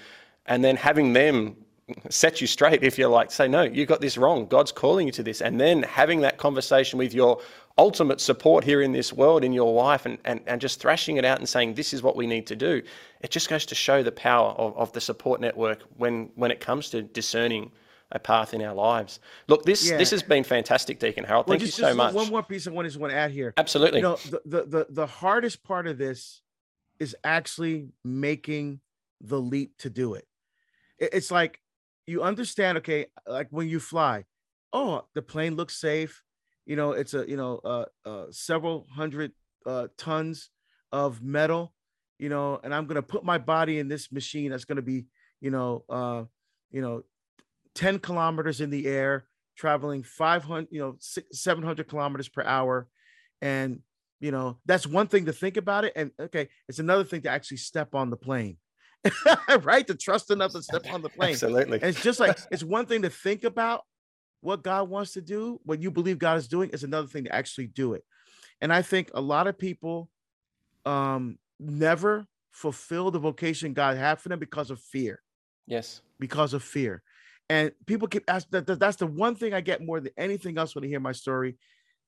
[0.45, 1.55] and then having them
[2.09, 4.45] set you straight if you're like say no you got this wrong.
[4.47, 5.41] God's calling you to this.
[5.41, 7.41] And then having that conversation with your
[7.77, 11.25] ultimate support here in this world in your wife and, and, and just thrashing it
[11.25, 12.81] out and saying this is what we need to do.
[13.21, 16.59] It just goes to show the power of, of the support network when when it
[16.61, 17.71] comes to discerning
[18.13, 19.19] a path in our lives.
[19.47, 19.97] Look this Yeah.
[19.97, 21.47] this has been fantastic deacon harold.
[21.47, 22.13] Well, thank just- you so just much.
[22.13, 23.53] One more piece I want to add here.
[23.57, 23.99] absolutely.
[23.99, 26.41] You know, the, the the the hardest part of this
[27.01, 28.81] is actually making
[29.21, 30.27] the leap to do it.
[30.99, 31.59] It- It's like
[32.07, 34.25] you understand, okay, like when you fly,
[34.73, 36.23] oh, the plane looks safe.
[36.65, 39.33] You know, it's a you know uh, uh several hundred
[39.65, 40.49] uh tons
[40.91, 41.73] of metal,
[42.19, 45.07] you know, and I'm gonna put my body in this machine that's gonna be,
[45.41, 46.25] you know, uh,
[46.71, 47.03] you know,
[47.75, 49.27] 10 kilometers in the air,
[49.57, 52.87] traveling 500, you know, six, 700 kilometers per hour.
[53.41, 53.81] And,
[54.21, 55.93] you know, that's one thing to think about it.
[55.95, 58.57] And okay, it's another thing to actually step on the plane,
[59.63, 59.85] right?
[59.87, 61.33] To trust enough to step on the plane.
[61.33, 63.81] absolutely And it's just like, it's one thing to think about
[64.41, 67.35] what God wants to do, what you believe God is doing, is another thing to
[67.35, 68.03] actually do it.
[68.61, 70.09] And I think a lot of people
[70.85, 75.21] um, never fulfill the vocation God had for them because of fear
[75.67, 77.01] yes because of fear.
[77.49, 80.57] And people keep asking that, that- that's the one thing I get more than anything
[80.57, 81.57] else when they hear my story.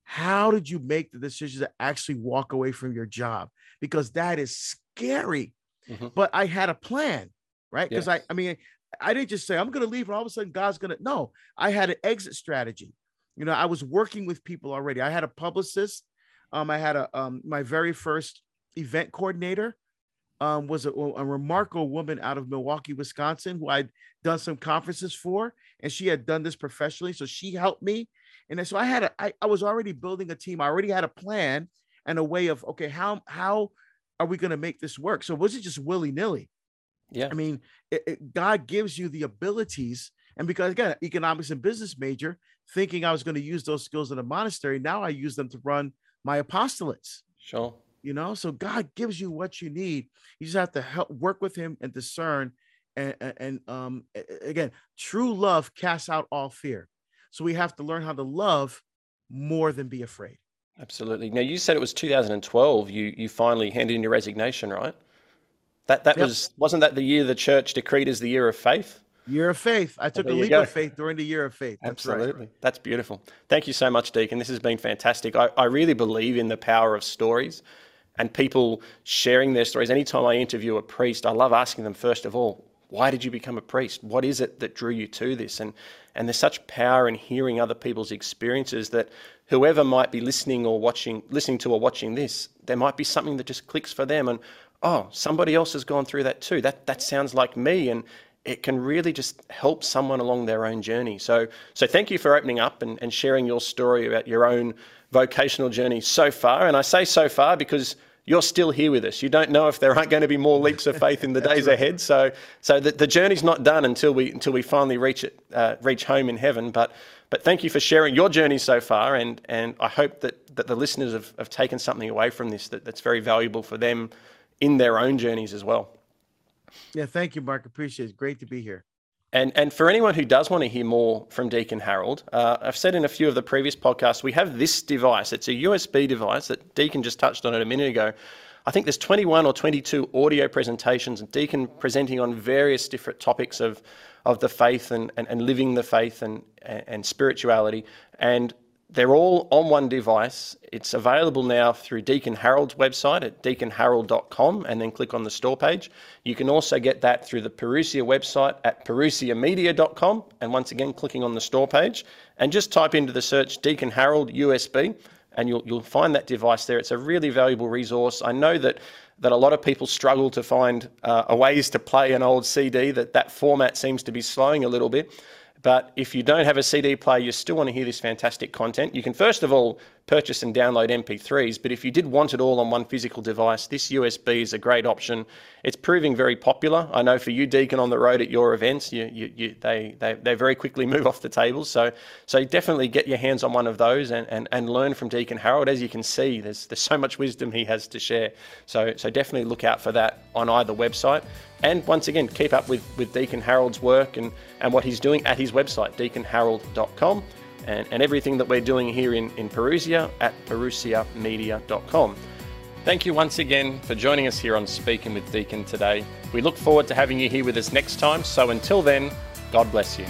[0.04, 3.50] How did you make the decision to actually walk away from your job?
[3.80, 5.54] Because that is scary.
[5.90, 6.14] Mhm.
[6.14, 7.30] But I had a plan,
[7.72, 7.90] right?
[7.90, 8.58] Because I, I mean,
[9.02, 11.32] I didn't just say I'm gonna leave and all of a sudden God's gonna no,
[11.58, 12.94] I had an exit strategy.
[13.36, 15.02] You know, I was working with people already.
[15.02, 16.06] I had a publicist.
[16.52, 18.42] Um, I had a um my very first
[18.76, 19.76] event coordinator
[20.40, 23.90] um, was a, a remarkable woman out of Milwaukee, Wisconsin, who I'd
[24.24, 27.14] done some conferences for, and she had done this professionally.
[27.14, 28.10] So she helped me,
[28.50, 30.62] and so I had a, I, I was already building a team.
[30.62, 31.70] I already had a plan
[32.06, 33.72] and a way of okay, how how
[34.20, 35.24] are we going to make this work?
[35.24, 36.50] So was it just willy nilly?
[37.12, 41.62] yeah I mean, it, it- God gives you the abilities, and because again, economics and
[41.62, 42.40] business major,
[42.74, 45.50] thinking I was going to use those skills in a monastery, now I use them
[45.50, 50.46] to run my apostolates sure you know so god gives you what you need you
[50.46, 52.54] just have to help work with him and discern
[52.96, 54.06] and and, um
[54.42, 56.90] again true love casts out all fear
[57.34, 58.82] so we have to learn how to love
[59.30, 60.38] more than be afraid
[60.80, 61.30] Absolutely.
[61.30, 62.90] Now you said it was 2012.
[62.90, 64.96] You you finally handed in your resignation, right?
[65.86, 66.28] That that Yep.
[66.28, 69.00] was wasn't that the year the church decreed as the year of faith?
[69.26, 70.64] year of faith i took a leap go.
[70.64, 72.18] of faith during the year of faith That's right.
[72.18, 72.50] Absolutely.
[72.60, 73.22] That's beautiful.
[73.50, 74.38] Thank you so much, Deacon.
[74.40, 75.36] This has been fantastic.
[75.36, 77.62] I, I really believe in the power of stories
[78.18, 79.90] and people sharing their stories.
[79.90, 83.32] Anytime I interview a priest, I love asking them, first of all, why did you
[83.32, 84.04] become a priest?
[84.04, 85.60] What is it that drew you to this?
[85.60, 85.74] And,
[86.14, 89.10] and there's such power in hearing other people's experiences that
[89.48, 93.36] whoever might be listening or watching, listening to or watching this, there might be something
[93.38, 94.30] that just clicks for them.
[94.30, 94.38] And
[94.84, 96.62] oh, somebody else has gone through that too.
[96.62, 97.90] That, that sounds like me.
[97.90, 98.04] And
[98.46, 101.18] it can really just help someone along their own journey.
[101.18, 104.76] So, so thank you for opening up and, and sharing your story about your own
[105.12, 106.68] vocational journey so far.
[106.68, 109.22] And I say so far because you're still here with us.
[109.22, 111.42] You don't know if there aren't going to be more leaps of faith in the
[111.50, 111.74] days right.
[111.74, 112.00] ahead.
[112.00, 115.76] So, so the, the journey's not done until we until we finally reach it, uh,
[115.82, 116.72] reach home in heaven.
[116.72, 116.94] But
[117.30, 120.68] but thank you for sharing your journey so far, and and I hope that that
[120.68, 124.10] the listeners have, have taken something away from this that, that's very valuable for them
[124.62, 125.90] in their own journeys as well.
[126.94, 127.66] Yeah, thank you, Mark.
[127.66, 128.18] Appreciate it.
[128.18, 128.86] Great to be here.
[129.34, 132.78] And, and for anyone who does want to hear more from Deacon Harold, uh, I've
[132.78, 135.34] said in a few of the previous podcasts, we have this device.
[135.34, 138.14] It's a USB device that Deacon just touched on it a minute ago.
[138.68, 143.60] I think there's 21 or 22 audio presentations and Deacon presenting on various different topics
[143.60, 143.82] of,
[144.24, 147.86] of the faith and, and, and living the faith and, and spirituality.
[148.20, 148.54] And
[148.94, 150.56] they're all on one device.
[150.72, 155.58] It's available now through Deacon Harold's website at deaconharold.com and then click on the store
[155.58, 155.90] page.
[156.24, 161.24] You can also get that through the Parousia website at parousiamedia.com and once again clicking
[161.24, 162.06] on the store page
[162.38, 164.96] and just type into the search Deacon Harold USB
[165.36, 166.78] and you'll, you'll find that device there.
[166.78, 168.22] It's a really valuable resource.
[168.24, 168.80] I know that
[169.20, 172.92] that a lot of people struggle to find uh, ways to play an old CD,
[172.92, 175.12] that that format seems to be slowing a little bit.
[175.64, 178.52] But if you don't have a CD player, you still want to hear this fantastic
[178.52, 181.62] content, you can first of all purchase and download MP3s.
[181.62, 184.58] But if you did want it all on one physical device, this USB is a
[184.58, 185.26] great option.
[185.64, 186.90] It's proving very popular.
[186.92, 189.96] I know for you, Deacon, on the road at your events, you, you, you, they,
[190.00, 191.70] they, they very quickly move off the tables.
[191.70, 191.92] So,
[192.26, 195.38] so definitely get your hands on one of those and, and, and learn from Deacon
[195.38, 195.70] Harold.
[195.70, 198.34] As you can see, there's, there's so much wisdom he has to share.
[198.66, 201.24] So, so definitely look out for that on either website.
[201.64, 205.26] And once again, keep up with, with Deacon Harold's work and, and what he's doing
[205.26, 207.24] at his website, deaconharold.com,
[207.68, 212.16] and, and everything that we're doing here in, in Parousia at parousiamedia.com.
[212.86, 216.04] Thank you once again for joining us here on Speaking with Deacon today.
[216.34, 218.24] We look forward to having you here with us next time.
[218.24, 219.10] So until then,
[219.52, 220.06] God bless you.